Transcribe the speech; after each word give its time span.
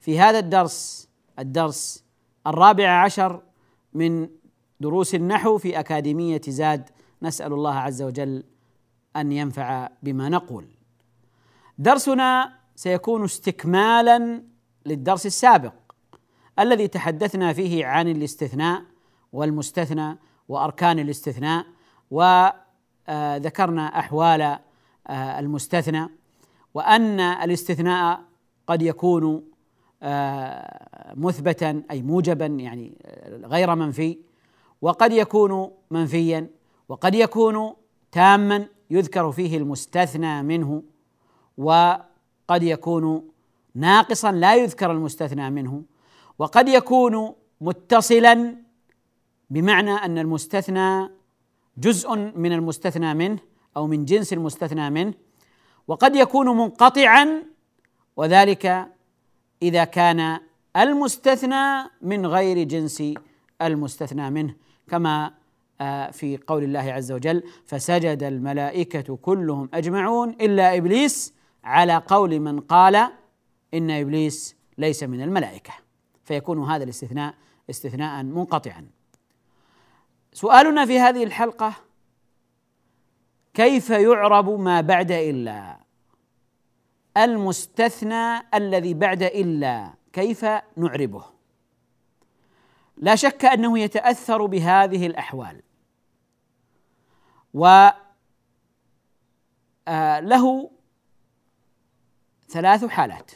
في 0.00 0.20
هذا 0.20 0.38
الدرس 0.38 1.08
الدرس 1.38 2.04
الرابع 2.46 3.04
عشر 3.04 3.42
من 3.94 4.28
دروس 4.80 5.14
النحو 5.14 5.58
في 5.58 5.80
أكاديمية 5.80 6.40
زاد 6.48 6.88
نسأل 7.22 7.52
الله 7.52 7.74
عز 7.74 8.02
وجل 8.02 8.44
أن 9.16 9.32
ينفع 9.32 9.88
بما 10.02 10.28
نقول. 10.28 10.66
درسنا 11.78 12.58
سيكون 12.76 13.24
استكمالا 13.24 14.42
للدرس 14.86 15.26
السابق 15.26 15.74
الذي 16.58 16.88
تحدثنا 16.88 17.52
فيه 17.52 17.86
عن 17.86 18.08
الاستثناء 18.08 18.82
والمستثنى 19.32 20.18
وأركان 20.48 20.98
الاستثناء 20.98 21.66
وذكرنا 22.10 23.98
أحوال 23.98 24.58
المستثنى 25.10 26.08
وأن 26.74 27.20
الاستثناء 27.20 28.20
قد 28.66 28.82
يكون 28.82 29.44
مثبتا 31.16 31.82
أي 31.90 32.02
موجبا 32.02 32.46
يعني 32.46 32.98
غير 33.44 33.74
منفي. 33.74 34.18
وقد 34.82 35.12
يكون 35.12 35.70
منفيا 35.90 36.50
وقد 36.88 37.14
يكون 37.14 37.72
تاما 38.12 38.66
يذكر 38.90 39.32
فيه 39.32 39.56
المستثنى 39.56 40.42
منه. 40.42 40.82
وقد 41.58 42.62
يكون 42.62 43.28
ناقصا 43.74 44.32
لا 44.32 44.56
يذكر 44.56 44.92
المستثنى 44.92 45.50
منه. 45.50 45.82
وقد 46.38 46.68
يكون 46.68 47.34
متصلا 47.60 48.56
بمعنى 49.50 49.90
أن 49.90 50.18
المستثنى 50.18 51.10
جزء 51.78 52.16
من 52.16 52.52
المستثنى 52.52 53.14
منه 53.14 53.38
أو 53.76 53.86
من 53.86 54.04
جنس 54.04 54.32
المستثنى 54.32 54.90
منه. 54.90 55.14
وقد 55.88 56.16
يكون 56.16 56.48
منقطعا 56.48 57.42
وذلك 58.16 58.88
إذا 59.62 59.84
كان 59.84 60.40
المستثنى 60.76 61.90
من 62.02 62.26
غير 62.26 62.62
جنس 62.62 63.02
المستثنى 63.62 64.30
منه 64.30 64.54
كما 64.88 65.34
في 66.12 66.38
قول 66.46 66.64
الله 66.64 66.92
عز 66.92 67.12
وجل 67.12 67.42
فسجد 67.66 68.22
الملائكة 68.22 69.16
كلهم 69.16 69.68
أجمعون 69.74 70.30
إلا 70.30 70.76
إبليس 70.76 71.34
على 71.64 71.96
قول 71.96 72.40
من 72.40 72.60
قال 72.60 73.10
إن 73.74 73.90
إبليس 73.90 74.56
ليس 74.78 75.02
من 75.02 75.22
الملائكة 75.22 75.72
فيكون 76.24 76.64
هذا 76.64 76.84
الاستثناء 76.84 77.34
استثناء 77.70 78.22
منقطعا. 78.22 78.86
سؤالنا 80.32 80.86
في 80.86 81.00
هذه 81.00 81.24
الحلقة 81.24 81.74
كيف 83.54 83.90
يعرب 83.90 84.60
ما 84.60 84.80
بعد 84.80 85.12
إلا؟ 85.12 85.87
المستثنى 87.18 88.38
الذي 88.54 88.94
بعد 88.94 89.22
إلا 89.22 89.94
كيف 90.12 90.44
نعربه؟ 90.76 91.24
لا 92.96 93.14
شك 93.14 93.44
أنه 93.44 93.78
يتأثر 93.78 94.46
بهذه 94.46 95.06
الأحوال. 95.06 95.62
و 97.54 97.88
له 100.20 100.70
ثلاث 102.48 102.84
حالات. 102.84 103.30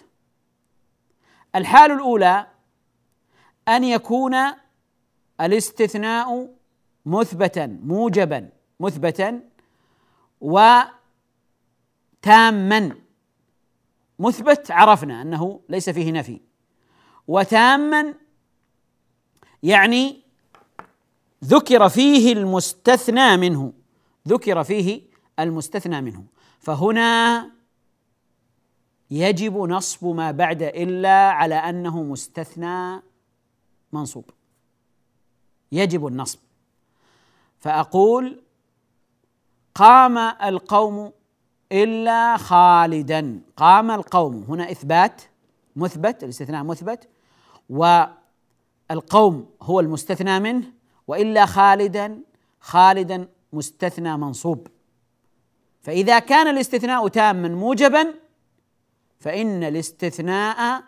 الحال 1.55 1.93
الأولى 1.93 2.47
أن 3.69 3.85
يكون 3.85 4.37
الاستثناء 5.41 6.55
مثبتا 7.07 7.67
موجبا 7.67 8.51
مثبتا 8.81 9.41
وتاما 10.41 10.91
مثبت 14.23 14.71
عرفنا 14.71 15.23
أنه 15.23 15.61
ليس 15.69 15.91
فيه 15.91 16.13
نفي. 16.13 16.41
وتاما 17.29 18.15
يعني 19.63 20.23
ذكر 21.45 21.89
فيه 21.89 22.33
المستثنى 22.33 23.37
منه. 23.37 23.73
ذكر 24.29 24.65
فيه 24.65 25.03
المستثنى 25.39 26.01
منه. 26.01 26.25
فهنا 26.61 27.51
يجب 29.11 29.57
نصب 29.57 30.07
ما 30.07 30.31
بعد 30.31 30.63
إلا 30.63 31.31
على 31.31 31.55
أنه 31.55 32.03
مستثنى 32.03 33.03
منصوب. 33.93 34.31
يجب 35.73 36.07
النصب. 36.07 36.39
فأقول 37.59 38.43
قام 39.75 40.19
القوم 40.19 41.13
إلا 41.73 42.37
خالدا. 42.37 43.41
قام 43.57 43.91
القوم. 43.91 44.45
هنا 44.49 44.71
إثبات 44.71 45.23
مثبت 45.77 46.25
الاستثناء 46.25 46.65
مثبت 46.65 47.09
والقوم 47.71 49.47
هو 49.63 49.81
المستثنى 49.81 50.41
منه 50.41 50.65
وإلا 51.07 51.47
خالدا 51.47 52.21
خالدا 52.61 53.29
مستثنى 53.53 54.17
منصوب. 54.17 54.67
فإذا 55.81 56.19
كان 56.19 56.47
الاستثناء 56.47 57.09
تاما 57.09 57.49
موجبا 57.49 58.15
فإن 59.21 59.65
الاستثناء 59.65 60.83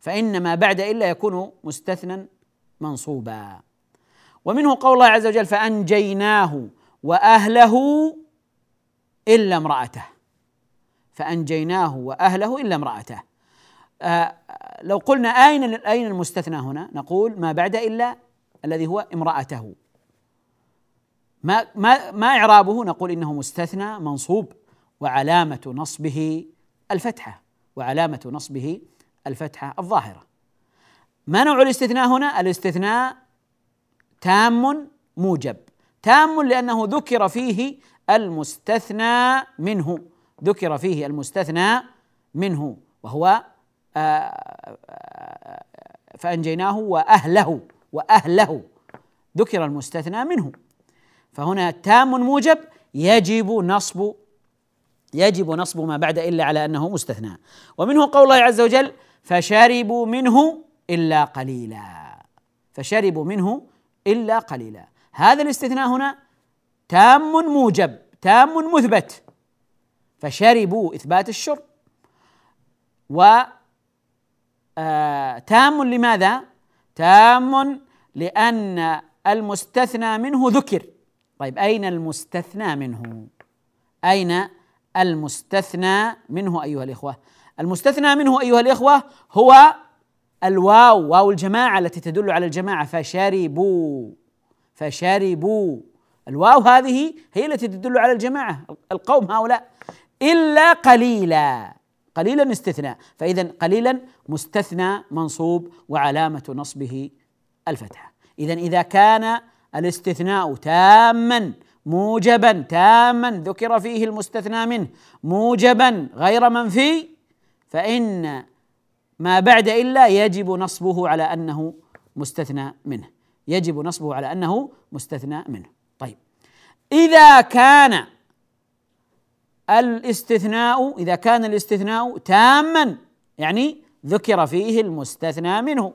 فان 0.00 0.42
ما 0.42 0.54
بعد 0.54 0.80
إلا 0.80 1.08
يكون 1.10 1.52
مستثنى 1.64 2.26
منصوبا. 2.80 3.60
ومنه 4.44 4.78
قول 4.80 4.92
الله 4.92 5.06
عز 5.06 5.26
وجل 5.26 5.46
فأنجيناه 5.46 6.68
وأهله 7.02 7.74
إلا 9.28 9.56
امرأته. 9.56 10.17
فأنجيناه 11.18 11.96
وأهله 11.96 12.60
إلا 12.60 12.74
امرأته. 12.74 13.22
آه 14.02 14.34
لو 14.82 14.98
قلنا 14.98 15.28
أين 15.28 15.74
أين 15.74 16.06
المستثنى 16.06 16.56
هنا؟ 16.56 16.90
نقول 16.92 17.40
ما 17.40 17.52
بعد 17.52 17.76
إلا 17.76 18.16
الذي 18.64 18.86
هو 18.86 19.06
امرأته. 19.14 19.74
ما 21.42 21.66
ما 21.74 22.10
ما 22.10 22.26
إعرابه؟ 22.26 22.84
نقول 22.84 23.10
إنه 23.10 23.32
مستثنى 23.32 23.98
منصوب 23.98 24.52
وعلامة 25.00 25.60
نصبه 25.66 26.44
الفتحة 26.90 27.42
وعلامة 27.76 28.20
نصبه 28.26 28.80
الفتحة 29.26 29.74
الظاهرة. 29.78 30.26
ما 31.26 31.44
نوع 31.44 31.62
الاستثناء 31.62 32.08
هنا؟ 32.08 32.40
الاستثناء 32.40 33.16
تام 34.20 34.88
موجب. 35.16 35.56
تام 36.02 36.42
لأنه 36.42 36.84
ذكر 36.84 37.28
فيه 37.28 37.78
المستثنى 38.10 39.46
منه. 39.58 39.98
ذكر 40.44 40.78
فيه 40.78 41.06
المستثنى 41.06 41.82
منه 42.34 42.76
وهو 43.02 43.42
فأنجيناه 46.18 46.78
وأهله 46.78 47.60
وأهله. 47.92 48.62
ذكر 49.38 49.64
المستثنى 49.64 50.24
منه. 50.24 50.52
فهنا 51.32 51.70
تام 51.70 52.20
موجب 52.20 52.58
يجب 52.94 53.50
نصب 53.50 54.12
يجب 55.14 55.50
نصب 55.50 55.80
ما 55.80 55.96
بعد 55.96 56.18
إلا 56.18 56.44
على 56.44 56.64
أنه 56.64 56.88
مستثنى. 56.88 57.40
ومنه 57.78 58.10
قول 58.12 58.22
الله 58.22 58.34
عز 58.34 58.60
وجل 58.60 58.92
فشربوا 59.22 60.06
منه 60.06 60.64
إلا 60.90 61.24
قليلا. 61.24 62.18
فشربوا 62.72 63.24
منه 63.24 63.62
إلا 64.06 64.38
قليلا. 64.38 64.88
هذا 65.12 65.42
الاستثناء 65.42 65.88
هنا 65.88 66.18
تام 66.88 67.32
موجب 67.32 67.98
تام 68.20 68.74
مثبت. 68.74 69.22
فشربوا 70.18 70.94
إثبات 70.94 71.28
الشرب 71.28 71.62
و 73.10 73.40
آه 74.78 75.38
تام 75.38 75.82
لماذا؟ 75.82 76.44
تام 76.94 77.80
لأن 78.14 79.00
المستثنى 79.26 80.18
منه 80.18 80.50
ذكر 80.50 80.82
طيب 81.38 81.58
أين 81.58 81.84
المستثنى 81.84 82.76
منه؟ 82.76 83.26
أين 84.04 84.48
المستثنى 84.96 86.16
منه 86.28 86.62
أيها 86.62 86.84
الإخوة؟ 86.84 87.16
المستثنى 87.60 88.14
منه 88.14 88.40
أيها 88.40 88.60
الإخوة 88.60 89.02
هو 89.32 89.74
الواو 90.44 91.08
واو 91.08 91.30
الجماعة 91.30 91.78
التي 91.78 92.00
تدل 92.00 92.30
على 92.30 92.46
الجماعة 92.46 92.84
فشربوا 92.84 94.10
فشربوا 94.74 95.80
الواو 96.28 96.60
هذه 96.60 97.14
هي 97.32 97.46
التي 97.46 97.68
تدل 97.68 97.98
على 97.98 98.12
الجماعة 98.12 98.64
القوم 98.92 99.32
هؤلاء 99.32 99.70
إلا 100.22 100.72
قليلا. 100.72 101.74
قليلا 102.14 102.52
استثناء. 102.52 102.98
فإذا 103.16 103.42
قليلا 103.42 104.00
مستثنى 104.28 105.04
منصوب 105.10 105.72
وعلامة 105.88 106.42
نصبه 106.48 107.10
الفتحة. 107.68 108.12
إذا 108.38 108.52
إذا 108.52 108.82
كان 108.82 109.40
الاستثناء 109.74 110.54
تاما 110.54 111.52
موجبا 111.86 112.52
تاما 112.52 113.30
ذكر 113.30 113.80
فيه 113.80 114.04
المستثنى 114.04 114.66
منه 114.66 114.88
موجبا 115.24 116.08
غير 116.14 116.50
منفي 116.50 117.08
فإن 117.68 118.44
ما 119.18 119.40
بعد 119.40 119.68
إلا 119.68 120.08
يجب 120.08 120.50
نصبه 120.50 121.08
على 121.08 121.22
أنه 121.22 121.74
مستثنى 122.16 122.74
منه. 122.84 123.08
يجب 123.48 123.78
نصبه 123.78 124.14
على 124.14 124.32
أنه 124.32 124.70
مستثنى 124.92 125.44
منه. 125.48 125.68
طيب. 125.98 126.16
إذا 126.92 127.40
كان 127.40 128.04
الاستثناء 129.70 130.98
إذا 130.98 131.14
كان 131.14 131.44
الاستثناء 131.44 132.18
تاما 132.18 132.96
يعني 133.38 133.82
ذكر 134.06 134.46
فيه 134.46 134.80
المستثنى 134.80 135.62
منه 135.62 135.94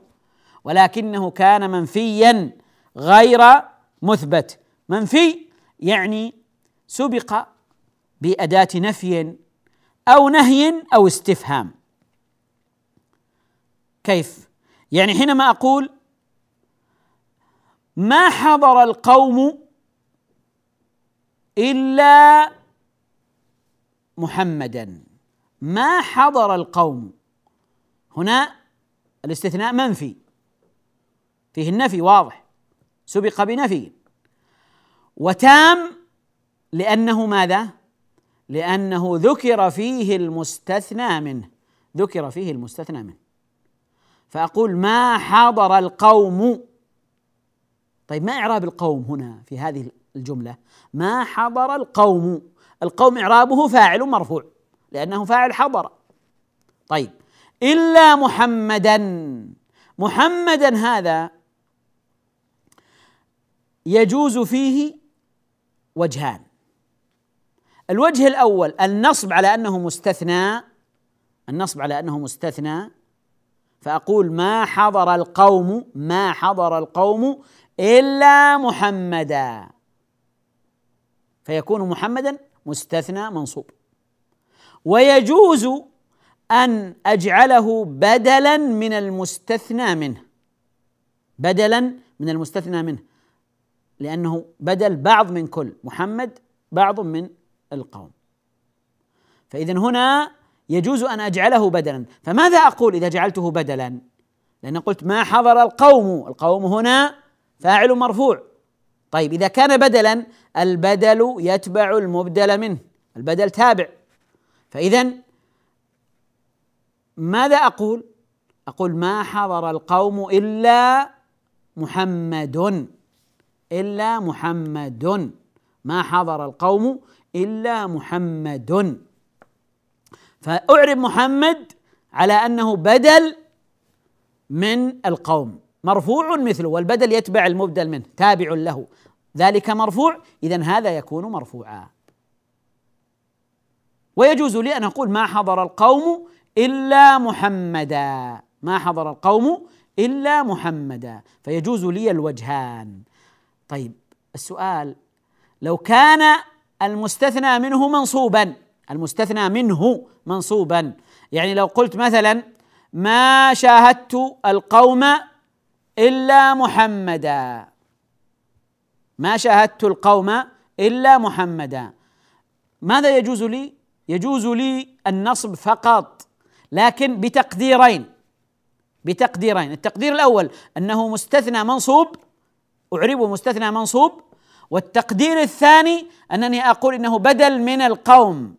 ولكنه 0.63 1.31
كان 1.31 1.69
منفيا 1.69 2.57
غير 2.97 3.41
مثبت 4.01 4.59
منفي 4.89 5.47
يعني 5.79 6.35
سبق 6.87 7.47
بأداة 8.21 8.67
نفي 8.75 9.35
أو 10.07 10.29
نهي 10.29 10.83
أو 10.93 11.07
استفهام 11.07 11.71
كيف؟ 14.03 14.49
يعني 14.91 15.13
حينما 15.13 15.49
أقول 15.49 15.89
ما 17.95 18.29
حضر 18.29 18.83
القوم 18.83 19.59
إلا 21.57 22.51
محمدا. 24.17 25.03
ما 25.61 26.01
حضر 26.01 26.55
القوم. 26.55 27.13
هنا 28.17 28.55
الاستثناء 29.25 29.73
منفي. 29.73 30.15
فيه 31.53 31.69
النفي 31.69 32.01
واضح. 32.01 32.43
سبق 33.05 33.43
بنفي. 33.43 33.91
وتام 35.17 35.91
لأنه 36.71 37.25
ماذا؟ 37.25 37.69
لأنه 38.49 39.11
ذكر 39.15 39.69
فيه 39.69 40.15
المستثنى 40.15 41.21
منه. 41.21 41.49
ذكر 41.97 42.31
فيه 42.31 42.51
المستثنى 42.51 43.03
منه. 43.03 43.17
فأقول 44.29 44.75
ما 44.75 45.17
حضر 45.17 45.77
القوم. 45.77 46.63
طيب 48.07 48.23
ما 48.23 48.33
إعراب 48.33 48.63
القوم 48.63 49.01
هنا 49.03 49.43
في 49.45 49.59
هذه 49.59 49.91
الجملة؟ 50.15 50.55
ما 50.93 51.23
حضر 51.23 51.75
القوم. 51.75 52.41
القوم 52.83 53.17
إعرابه 53.17 53.67
فاعل 53.67 53.99
مرفوع 53.99 54.45
لأنه 54.91 55.25
فاعل 55.25 55.53
حضر. 55.53 55.91
طيب 56.87 57.11
إلا 57.63 58.15
محمدا 58.15 58.97
محمدا 59.97 60.75
هذا 60.75 61.31
يجوز 63.85 64.39
فيه 64.39 64.95
وجهان. 65.95 66.41
الوجه 67.89 68.27
الأول 68.27 68.73
النصب 68.81 69.33
على 69.33 69.53
أنه 69.53 69.79
مستثنى 69.79 70.61
النصب 71.49 71.81
على 71.81 71.99
أنه 71.99 72.19
مستثنى 72.19 72.91
فأقول 73.81 74.31
ما 74.31 74.65
حضر 74.65 75.15
القوم 75.15 75.85
ما 75.95 76.31
حضر 76.31 76.77
القوم 76.77 77.43
إلا 77.79 78.57
محمدا. 78.57 79.69
فيكون 81.43 81.89
محمدا 81.89 82.37
مستثنى 82.65 83.29
منصوب. 83.29 83.69
ويجوز 84.85 85.67
أن 86.51 86.95
أجعله 87.05 87.85
بدلا 87.85 88.57
من 88.57 88.93
المستثنى 88.93 89.95
منه. 89.95 90.21
بدلا 91.39 91.93
من 92.19 92.29
المستثنى 92.29 92.83
منه. 92.83 92.99
لأنه 93.99 94.45
بدل 94.59 94.95
بعض 94.95 95.31
من 95.31 95.47
كل. 95.47 95.73
محمد 95.83 96.39
بعض 96.71 96.99
من 96.99 97.29
القوم. 97.73 98.11
فإذا 99.49 99.73
هنا 99.73 100.31
يجوز 100.69 101.03
أن 101.03 101.19
أجعله 101.19 101.69
بدلا. 101.69 102.05
فماذا 102.23 102.57
أقول 102.57 102.95
إذا 102.95 103.07
جعلته 103.07 103.51
بدلا؟ 103.51 103.99
لأن 104.63 104.77
قلت 104.77 105.03
ما 105.03 105.23
حضر 105.23 105.61
القوم. 105.61 106.27
القوم 106.27 106.65
هنا 106.65 107.15
فاعل 107.59 107.95
مرفوع. 107.95 108.52
طيب 109.13 109.33
إذا 109.33 109.47
كان 109.47 109.77
بدلا 109.77 110.25
البدل 110.57 111.35
يتبع 111.39 111.97
المبدل 111.97 112.57
منه 112.57 112.77
البدل 113.17 113.49
تابع. 113.49 113.87
فاذا 114.71 115.13
ماذا 117.17 117.57
أقول؟ 117.57 118.03
أقول 118.67 118.95
ما 118.95 119.23
حضر 119.23 119.69
القوم 119.69 120.29
إلا 120.29 121.09
محمد 121.77 122.87
إلا 123.71 124.19
محمد. 124.19 125.31
ما 125.85 126.03
حضر 126.03 126.45
القوم 126.45 126.99
إلا 127.35 127.87
محمد. 127.87 128.97
فأعرب 130.41 130.97
محمد 130.97 131.71
على 132.13 132.33
أنه 132.33 132.75
بدل 132.75 133.35
من 134.49 135.05
القوم. 135.05 135.62
مرفوع 135.83 136.37
مثله 136.37 136.69
والبدل 136.69 137.11
يتبع 137.13 137.45
المبدل 137.45 137.89
منه 137.89 138.03
تابع 138.17 138.53
له. 138.53 138.87
ذلك 139.37 139.69
مرفوع 139.69 140.17
إذا 140.43 140.61
هذا 140.61 140.97
يكون 140.97 141.25
مرفوعا. 141.25 141.87
ويجوز 144.15 144.57
لي 144.57 144.77
أن 144.77 144.83
أقول 144.83 145.09
ما 145.09 145.25
حضر 145.25 145.63
القوم 145.63 146.27
إلا 146.57 147.17
محمدا. 147.17 148.41
ما 148.61 148.79
حضر 148.79 149.09
القوم 149.11 149.65
إلا 149.99 150.43
محمدا. 150.43 151.21
فيجوز 151.43 151.85
لي 151.85 152.11
الوجهان. 152.11 153.01
طيب 153.67 153.93
السؤال 154.35 154.95
لو 155.61 155.77
كان 155.77 156.39
المستثنى 156.81 157.59
منه 157.59 157.87
منصوبا 157.87 158.53
المستثنى 158.91 159.49
منه 159.49 160.07
منصوبا 160.25 160.93
يعني 161.31 161.53
لو 161.53 161.65
قلت 161.65 161.95
مثلا 161.95 162.43
ما 162.93 163.53
شاهدت 163.53 164.17
القوم 164.45 165.03
إلا 165.99 166.53
محمدا. 166.53 167.67
ما 169.19 169.37
شاهدت 169.37 169.83
القوم 169.83 170.43
إلا 170.79 171.17
محمدا. 171.17 171.93
ماذا 172.81 173.17
يجوز 173.17 173.43
لي؟ 173.43 173.73
يجوز 174.09 174.45
لي 174.45 174.87
النصب 175.07 175.53
فقط 175.55 176.27
لكن 176.71 177.19
بتقديرين. 177.19 178.05
بتقديرين. 179.05 179.71
التقدير 179.71 180.13
الأول 180.13 180.49
أنه 180.77 181.07
مستثنى 181.07 181.63
منصوب 181.63 182.15
اعربه 182.93 183.27
مستثنى 183.27 183.71
منصوب. 183.71 184.21
والتقدير 184.71 185.41
الثاني 185.41 186.07
أنني 186.31 186.69
أقول 186.69 186.95
إنه 186.95 187.19
بدل 187.19 187.61
من 187.61 187.81
القوم. 187.81 188.55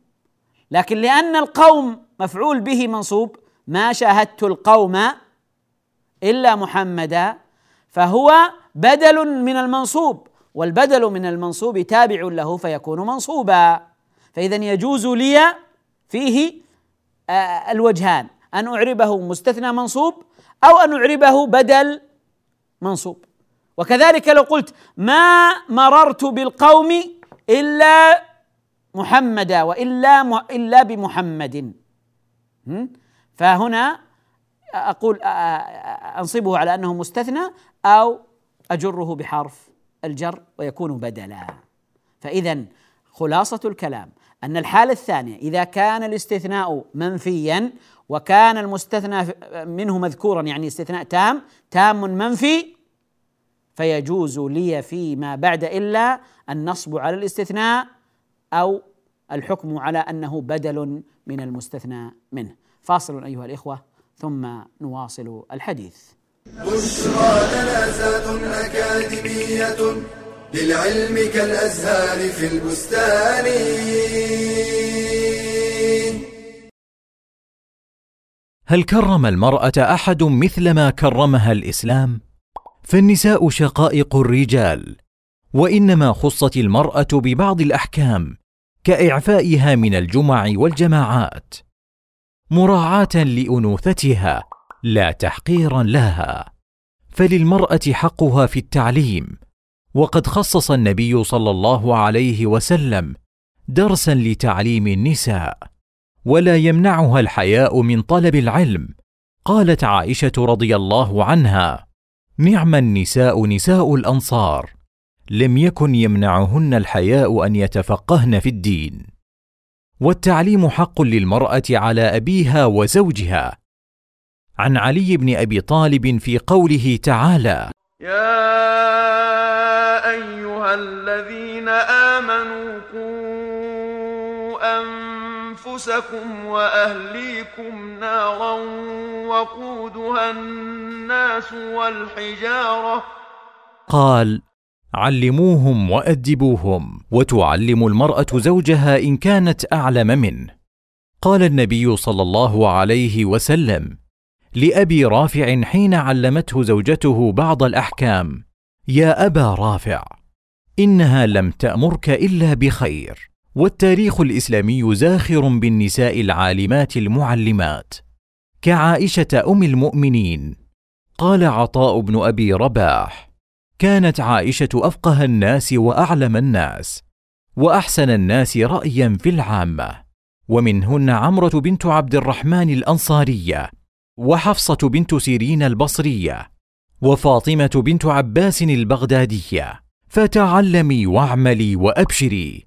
لكن 0.70 0.96
لأن 0.96 1.36
القوم 1.36 2.02
مفعول 2.20 2.60
به 2.60 2.88
منصوب 2.88 3.36
ما 3.66 3.92
شاهدت 3.92 4.42
القوم 4.42 4.98
إلا 6.24 6.56
محمدا 6.56 7.36
فهو 7.88 8.32
بدل 8.74 9.28
من 9.42 9.56
المنصوب 9.56 10.28
والبدل 10.54 11.10
من 11.10 11.26
المنصوب 11.26 11.80
تابع 11.80 12.20
له 12.22 12.56
فيكون 12.56 13.00
منصوبا. 13.00 13.80
فإذا 14.32 14.56
يجوز 14.56 15.06
لي 15.06 15.54
فيه 16.08 16.62
آه، 17.30 17.72
الوجهان 17.72 18.26
أن 18.54 18.68
أعربه 18.68 19.18
مستثنى 19.18 19.72
منصوب 19.72 20.24
أو 20.64 20.78
أن 20.78 20.92
أعربه 20.92 21.46
بدل 21.46 22.00
منصوب. 22.80 23.24
وكذلك 23.76 24.28
لو 24.28 24.42
قلت 24.42 24.74
ما 24.96 25.52
مررت 25.68 26.24
بالقوم 26.24 26.90
إلا 27.50 28.22
محمدا 28.94 29.62
وإلا 29.62 30.22
إلا 30.50 30.82
بمحمد. 30.82 31.72
فهنا 33.34 34.03
أقول 34.74 35.18
أنصبه 36.18 36.58
على 36.58 36.74
أنه 36.74 36.94
مستثنى 36.94 37.40
أو 37.84 38.20
أجره 38.70 39.14
بحرف 39.14 39.68
الجر 40.04 40.42
ويكون 40.58 40.98
بدلا. 40.98 41.46
فإذا 42.20 42.64
خلاصة 43.12 43.60
الكلام 43.64 44.10
أن 44.44 44.56
الحالة 44.56 44.92
الثانية 44.92 45.36
إذا 45.36 45.64
كان 45.64 46.02
الاستثناء 46.02 46.84
منفيا 46.94 47.72
وكان 48.08 48.58
المستثنى 48.58 49.26
منه 49.64 49.98
مذكورا 49.98 50.42
يعني 50.42 50.66
استثناء 50.66 51.02
تام 51.02 51.42
تام 51.70 52.00
منفي 52.00 52.76
فيجوز 53.74 54.38
لي 54.38 54.82
فيما 54.82 55.36
بعد 55.36 55.64
إلا 55.64 56.20
النصب 56.50 56.96
على 56.96 57.16
الاستثناء 57.16 57.86
أو 58.52 58.82
الحكم 59.32 59.78
على 59.78 59.98
أنه 59.98 60.40
بدل 60.40 61.02
من 61.26 61.40
المستثنى 61.40 62.14
منه. 62.32 62.56
فاصل 62.82 63.24
أيها 63.24 63.44
الإخوة. 63.44 63.93
ثم 64.16 64.46
نواصل 64.80 65.42
الحديث. 65.52 65.96
بشرى 66.46 67.32
لنا 67.52 67.84
أكاديمية 68.66 70.02
للعلم 70.54 71.32
كالأزهار 71.32 72.28
في 72.28 72.46
البستان. 72.46 73.46
هل 78.66 78.82
كرم 78.82 79.26
المرأة 79.26 79.72
أحد 79.78 80.22
مثل 80.22 80.70
ما 80.70 80.90
كرمها 80.90 81.52
الإسلام؟ 81.52 82.20
فالنساء 82.82 83.48
شقائق 83.48 84.16
الرجال 84.16 84.96
وإنما 85.54 86.12
خصت 86.12 86.56
المرأة 86.56 87.06
ببعض 87.12 87.60
الأحكام 87.60 88.36
كإعفائها 88.84 89.74
من 89.74 89.94
الجمع 89.94 90.52
والجماعات. 90.56 91.54
مراعاة 92.50 93.14
لأنوثتها 93.14 94.44
لا 94.82 95.10
تحقيرا 95.10 95.82
لها. 95.82 96.52
فللمرأة 97.08 97.80
حقها 97.92 98.46
في 98.46 98.58
التعليم. 98.58 99.38
وقد 99.94 100.26
خصص 100.26 100.70
النبي 100.70 101.24
صلى 101.24 101.50
الله 101.50 101.96
عليه 101.96 102.46
وسلم 102.46 103.14
درسا 103.68 104.14
لتعليم 104.14 104.86
النساء. 104.86 105.58
ولا 106.24 106.56
يمنعها 106.56 107.20
الحياء 107.20 107.82
من 107.82 108.02
طلب 108.02 108.34
العلم. 108.34 108.88
قالت 109.44 109.84
عائشة 109.84 110.32
رضي 110.38 110.76
الله 110.76 111.24
عنها 111.24 111.86
نعم 112.38 112.74
النساء 112.74 113.46
نساء 113.46 113.94
الأنصار. 113.94 114.70
لم 115.30 115.56
يكن 115.58 115.94
يمنعهن 115.94 116.74
الحياء 116.74 117.46
أن 117.46 117.56
يتفقهن 117.56 118.38
في 118.38 118.48
الدين. 118.48 119.13
والتعليم 120.00 120.68
حق 120.68 121.02
للمرأة 121.02 121.62
على 121.70 122.16
أبيها 122.16 122.66
وزوجها. 122.66 123.58
عن 124.58 124.76
علي 124.76 125.16
بن 125.16 125.36
أبي 125.36 125.60
طالب 125.60 126.18
في 126.18 126.38
قوله 126.38 126.98
تعالى 127.02 127.70
يا 128.00 128.50
أيها 130.10 130.74
الذين 130.74 131.68
آمنوا 131.68 132.80
قوا 132.92 134.78
أنفسكم 134.80 136.46
وأهليكم 136.46 137.98
نارا 138.00 138.52
وقودها 139.26 140.30
الناس 140.30 141.52
والحجارة. 141.52 143.04
قال 143.88 144.42
علموهم 144.94 145.90
وأدبوهم 145.90 147.00
وتعلم 147.10 147.86
المرأة 147.86 148.26
زوجها 148.34 148.98
إن 148.98 149.16
كانت 149.16 149.72
أعلم 149.72 150.06
منه. 150.06 150.54
قال 151.22 151.42
النبي 151.42 151.96
صلى 151.96 152.22
الله 152.22 152.68
عليه 152.68 153.24
وسلم 153.24 153.98
لأبي 154.54 155.04
رافع 155.04 155.62
حين 155.62 155.94
علمته 155.94 156.62
زوجته 156.62 157.32
بعض 157.32 157.62
الأحكام 157.62 158.44
يا 158.88 159.26
أبا 159.26 159.54
رافع 159.54 160.04
إنها 160.78 161.26
لم 161.26 161.50
تأمرك 161.50 162.10
إلا 162.10 162.54
بخير. 162.54 163.30
والتاريخ 163.54 164.20
الإسلامي 164.20 164.94
زاخر 164.94 165.48
بالنساء 165.48 166.20
العالمات 166.20 166.96
المعلمات. 166.96 167.94
كعائشة 168.62 169.44
أم 169.46 169.62
المؤمنين. 169.62 170.56
قال 171.18 171.44
عطاء 171.44 172.00
بن 172.00 172.16
أبي 172.16 172.52
رباح 172.52 173.33
كانت 173.84 174.20
عائشة 174.20 174.68
أفقه 174.74 175.24
الناس 175.24 175.72
وأعلم 175.72 176.36
الناس 176.36 177.02
وأحسن 177.56 178.10
الناس 178.10 178.56
رايا 178.56 179.16
في 179.20 179.28
العامة. 179.28 180.04
ومنهن 180.48 181.10
عمرة 181.10 181.60
بنت 181.60 181.86
عبد 181.86 182.14
الرحمن 182.14 182.70
الأنصارية 182.70 183.70
وحفصة 184.18 184.88
بنت 184.88 185.14
سيرين 185.14 185.62
البصرية 185.62 186.50
وفاطمة 187.00 187.70
بنت 187.74 188.04
عباس 188.06 188.62
البغدادية. 188.62 189.80
فتعلمي 190.08 191.06
واعملي 191.06 191.76
وأبشري. 191.76 192.66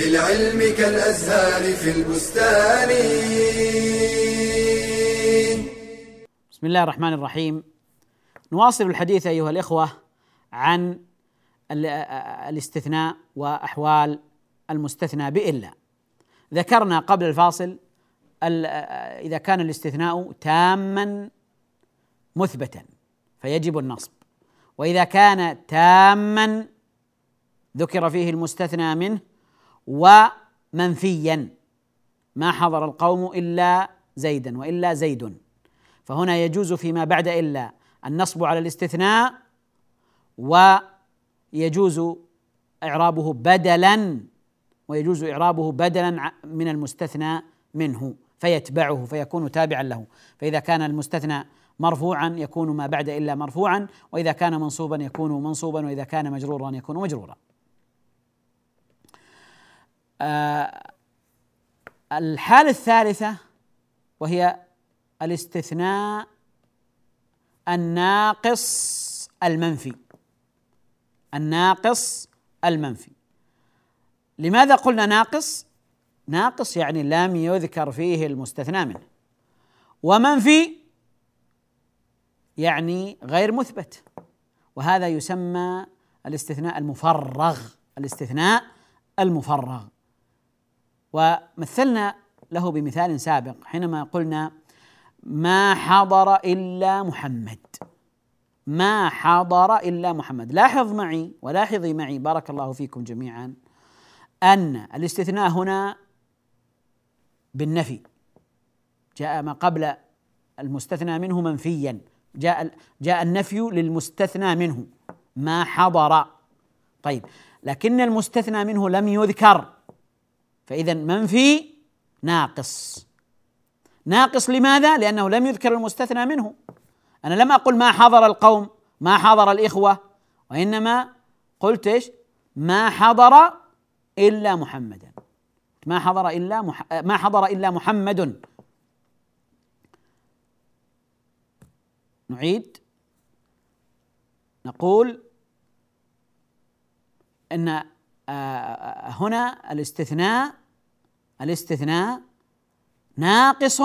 للعلم 0.00 0.76
كالأزهار 0.76 1.72
في 1.72 1.90
البستان. 1.90 2.88
بسم 6.50 6.66
الله 6.66 6.82
الرحمن 6.82 7.12
الرحيم. 7.12 7.62
نواصل 8.52 8.86
الحديث 8.86 9.26
أيها 9.26 9.50
الإخوة 9.50 9.92
عن 10.52 11.00
الاستثناء 11.70 13.16
وأحوال 13.36 14.20
المستثنى 14.70 15.30
بإلا. 15.30 15.70
ذكرنا 16.54 16.98
قبل 16.98 17.24
الفاصل 17.24 17.78
إذا 19.22 19.38
كان 19.38 19.60
الاستثناء 19.60 20.32
تاما 20.32 21.30
مثبتا 22.36 22.84
فيجب 23.42 23.78
النصب. 23.78 24.12
وإذا 24.78 25.04
كان 25.04 25.66
تاما 25.66 26.66
ذكر 27.76 28.10
فيه 28.10 28.30
المستثنى 28.30 28.94
منه 28.94 29.20
ومنفيا. 29.86 31.48
ما 32.36 32.52
حضر 32.52 32.84
القوم 32.84 33.26
إلا 33.34 33.90
زيدا 34.16 34.58
وإلا 34.58 34.94
زيد. 34.94 35.36
فهنا 36.04 36.36
يجوز 36.36 36.72
فيما 36.72 37.04
بعد 37.04 37.28
إلا 37.28 37.72
النصب 38.06 38.44
على 38.44 38.58
الاستثناء 38.58 39.34
ويجوز 40.38 42.00
إعرابه 42.82 43.32
بدلا 43.32 44.20
ويجوز 44.88 45.24
إعرابه 45.24 45.72
بدلا 45.72 46.32
من 46.44 46.68
المستثنى 46.68 47.42
منه 47.74 48.14
فيتبعه 48.38 49.04
فيكون 49.04 49.50
تابعا 49.50 49.82
له. 49.82 50.06
فإذا 50.38 50.58
كان 50.58 50.82
المستثنى 50.82 51.46
مرفوعا 51.78 52.28
يكون 52.28 52.76
ما 52.76 52.86
بعد 52.86 53.08
إلا 53.08 53.34
مرفوعا 53.34 53.86
وإذا 54.12 54.32
كان 54.32 54.60
منصوبا 54.60 54.96
يكون 54.96 55.42
منصوبا 55.42 55.86
وإذا 55.86 56.04
كان 56.04 56.32
مجرورا 56.32 56.70
يكون 56.70 56.96
مجرورا. 56.96 57.36
الحالة 62.12 62.70
الثالثة 62.70 63.36
وهي 64.20 64.60
الاستثناء 65.22 66.28
الناقص 67.68 69.28
المنفي. 69.42 69.94
الناقص 71.34 72.28
المنفي. 72.64 73.10
لماذا 74.38 74.74
قلنا 74.74 75.06
ناقص؟ 75.06 75.66
ناقص 76.26 76.76
يعني 76.76 77.02
لم 77.02 77.36
يذكر 77.36 77.92
فيه 77.92 78.26
المستثنى 78.26 78.84
منه. 78.84 79.02
ومنفي 80.02 80.76
يعني 82.56 83.18
غير 83.22 83.52
مثبت. 83.52 84.04
وهذا 84.76 85.08
يسمى 85.08 85.86
الاستثناء 86.26 86.78
المفرغ 86.78 87.60
الاستثناء 87.98 88.64
المفرغ. 89.18 89.84
ومثلنا 91.12 92.14
له 92.52 92.70
بمثال 92.70 93.20
سابق 93.20 93.64
حينما 93.64 94.02
قلنا 94.02 94.52
ما 95.22 95.74
حضر 95.74 96.34
إلا 96.34 97.02
محمد 97.02 97.58
ما 98.66 99.08
حضر 99.08 99.76
إلا 99.76 100.12
محمد 100.12 100.52
لاحظ 100.52 100.92
معي 100.92 101.32
ولاحظي 101.42 101.94
معي 101.94 102.18
بارك 102.18 102.50
الله 102.50 102.72
فيكم 102.72 103.04
جميعا 103.04 103.54
أن 104.42 104.76
الاستثناء 104.94 105.50
هنا 105.50 105.96
بالنفي. 107.54 108.00
جاء 109.16 109.42
ما 109.42 109.52
قبل 109.52 109.94
المستثنى 110.58 111.18
منه 111.18 111.40
منفيا. 111.40 112.00
جاء 112.34 112.70
جاء 113.00 113.22
النفي 113.22 113.60
للمستثنى 113.60 114.54
منه. 114.56 114.86
ما 115.36 115.64
حضر 115.64 116.26
طيب 117.02 117.24
لكن 117.62 118.00
المستثنى 118.00 118.64
منه 118.64 118.88
لم 118.88 119.08
يذكر. 119.08 119.72
فإذا 120.70 120.94
منفي 120.94 121.74
ناقص. 122.22 123.06
ناقص 124.06 124.50
لماذا؟ 124.50 124.98
لأنه 124.98 125.30
لم 125.30 125.46
يذكر 125.46 125.72
المستثنى 125.74 126.26
منه. 126.26 126.54
أنا 127.24 127.34
لم 127.34 127.52
أقل 127.52 127.78
ما 127.78 127.92
حضر 127.92 128.26
القوم 128.26 128.68
ما 129.00 129.18
حضر 129.18 129.52
الإخوة 129.52 129.98
وإنما 130.50 131.12
قلت 131.60 131.86
إيش؟ 131.86 132.10
ما 132.56 132.90
حضر 132.90 133.52
إلا 134.18 134.56
محمدا. 134.56 135.12
ما 135.86 135.98
حضر 135.98 136.28
إلا 136.28 136.62
مح... 136.62 136.86
ما 136.92 137.16
حضر 137.16 137.46
إلا 137.46 137.70
محمد. 137.70 138.42
نعيد. 142.28 142.76
نقول 144.66 145.22
إن 147.52 147.68
آه، 147.68 147.84
آه، 148.28 149.10
هنا 149.10 149.72
الاستثناء 149.72 150.59
الاستثناء 151.40 152.20
ناقص 153.16 153.80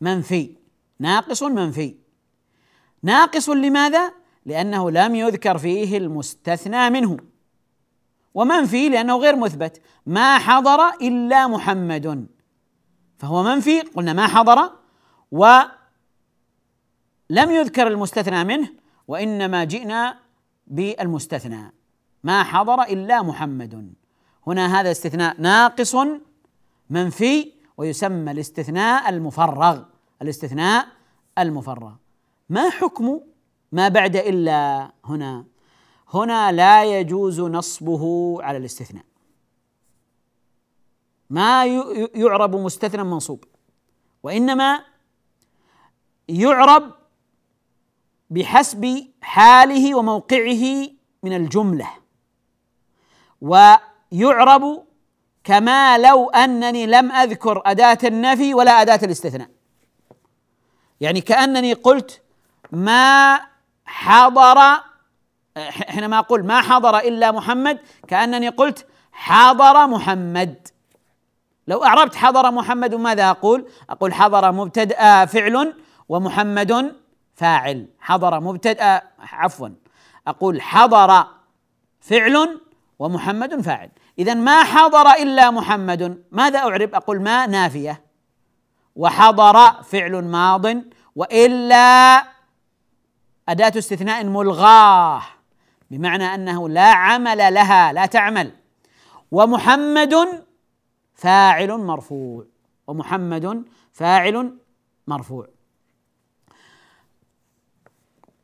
منفي 0.00 0.58
ناقص 0.98 1.42
منفي. 1.42 1.96
ناقص 3.02 3.50
لماذا؟ 3.50 4.12
لأنه 4.46 4.90
لم 4.90 5.14
يذكر 5.14 5.58
فيه 5.58 5.98
المستثنى 5.98 6.90
منه. 6.90 7.16
ومنفي 8.34 8.88
لأنه 8.88 9.16
غير 9.16 9.36
مثبت. 9.36 9.82
ما 10.06 10.38
حضر 10.38 10.88
إلا 10.88 11.46
محمد. 11.46 12.26
فهو 13.18 13.42
منفي 13.42 13.80
قلنا 13.80 14.12
ما 14.12 14.26
حضر. 14.26 14.72
ولم 15.30 15.70
يذكر 17.30 17.86
المستثنى 17.86 18.44
منه 18.44 18.68
وإنما 19.08 19.64
جئنا 19.64 20.18
بالمستثنى. 20.66 21.72
ما 22.24 22.42
حضر 22.42 22.82
إلا 22.82 23.22
محمد. 23.22 23.94
هنا 24.48 24.80
هذا 24.80 24.90
استثناء 24.90 25.40
ناقص 25.40 25.96
منفي 26.90 27.52
ويسمى 27.76 28.30
الاستثناء 28.30 29.08
المفرغ 29.08 29.82
الاستثناء 30.22 30.88
المفرغ. 31.38 31.92
ما 32.48 32.70
حكم 32.70 33.20
ما 33.72 33.88
بعد 33.88 34.16
إلا 34.16 34.90
هنا؟ 35.04 35.44
هنا 36.14 36.52
لا 36.52 36.98
يجوز 36.98 37.40
نصبه 37.40 38.36
على 38.42 38.58
الاستثناء. 38.58 39.04
ما 41.30 41.66
يعرب 42.14 42.56
مستثنى 42.56 43.04
منصوب 43.04 43.44
وإنما 44.22 44.84
يعرب 46.28 46.94
بحسب 48.30 49.06
حاله 49.20 49.94
وموقعه 49.94 50.88
من 51.22 51.32
الجملة. 51.36 51.90
ويعرب 54.12 54.84
كما 55.44 55.98
لو 55.98 56.30
أنني 56.30 56.86
لم 56.86 57.12
أذكر 57.12 57.62
أداة 57.66 57.98
النفي 58.04 58.54
ولا 58.54 58.82
أداة 58.82 59.00
الاستثناء. 59.02 59.48
يعني 61.00 61.20
كأنني 61.20 61.72
قلت 61.72 62.22
ما 62.72 63.40
حضر 63.84 64.80
حينما 65.88 66.18
أقول 66.18 66.46
ما 66.46 66.60
حضر 66.60 66.98
إلا 66.98 67.32
محمد 67.32 67.78
كأنني 68.08 68.48
قلت 68.48 68.86
حضر 69.12 69.86
محمد. 69.86 70.68
لو 71.68 71.84
أعربت 71.84 72.14
حضر 72.16 72.50
محمد 72.50 72.94
ماذا 72.94 73.30
أقول؟ 73.30 73.68
أقول 73.90 74.14
حضر 74.14 74.52
مبتدأ 74.52 75.26
فعل 75.26 75.74
ومحمد 76.08 76.96
فاعل. 77.34 77.88
حضر 78.00 78.40
مبتدأ 78.40 79.02
عفوا. 79.18 79.68
أقول 80.26 80.62
حضر 80.62 81.26
فعل 82.00 82.60
ومحمد 82.98 83.60
فاعل. 83.60 83.90
اذا 84.18 84.34
ما 84.34 84.64
حضر 84.64 85.10
إلا 85.10 85.50
محمد. 85.50 86.24
ماذا 86.30 86.58
أعرب؟ 86.58 86.94
أقول 86.94 87.20
ما 87.20 87.46
نافية. 87.46 88.04
وحضر 88.96 89.82
فعل 89.82 90.24
ماض 90.24 90.66
وإلا 91.14 92.16
أداة 93.48 93.72
استثناء 93.78 94.24
ملغاه 94.24 95.22
بمعنى 95.90 96.34
أنه 96.34 96.68
لا 96.68 96.92
عمل 96.92 97.54
لها 97.54 97.92
لا 97.92 98.06
تعمل. 98.06 98.52
ومحمد 99.30 100.44
فاعل 101.14 101.78
مرفوع. 101.78 102.46
ومحمد 102.86 103.64
فاعل 103.92 104.58
مرفوع. 105.06 105.48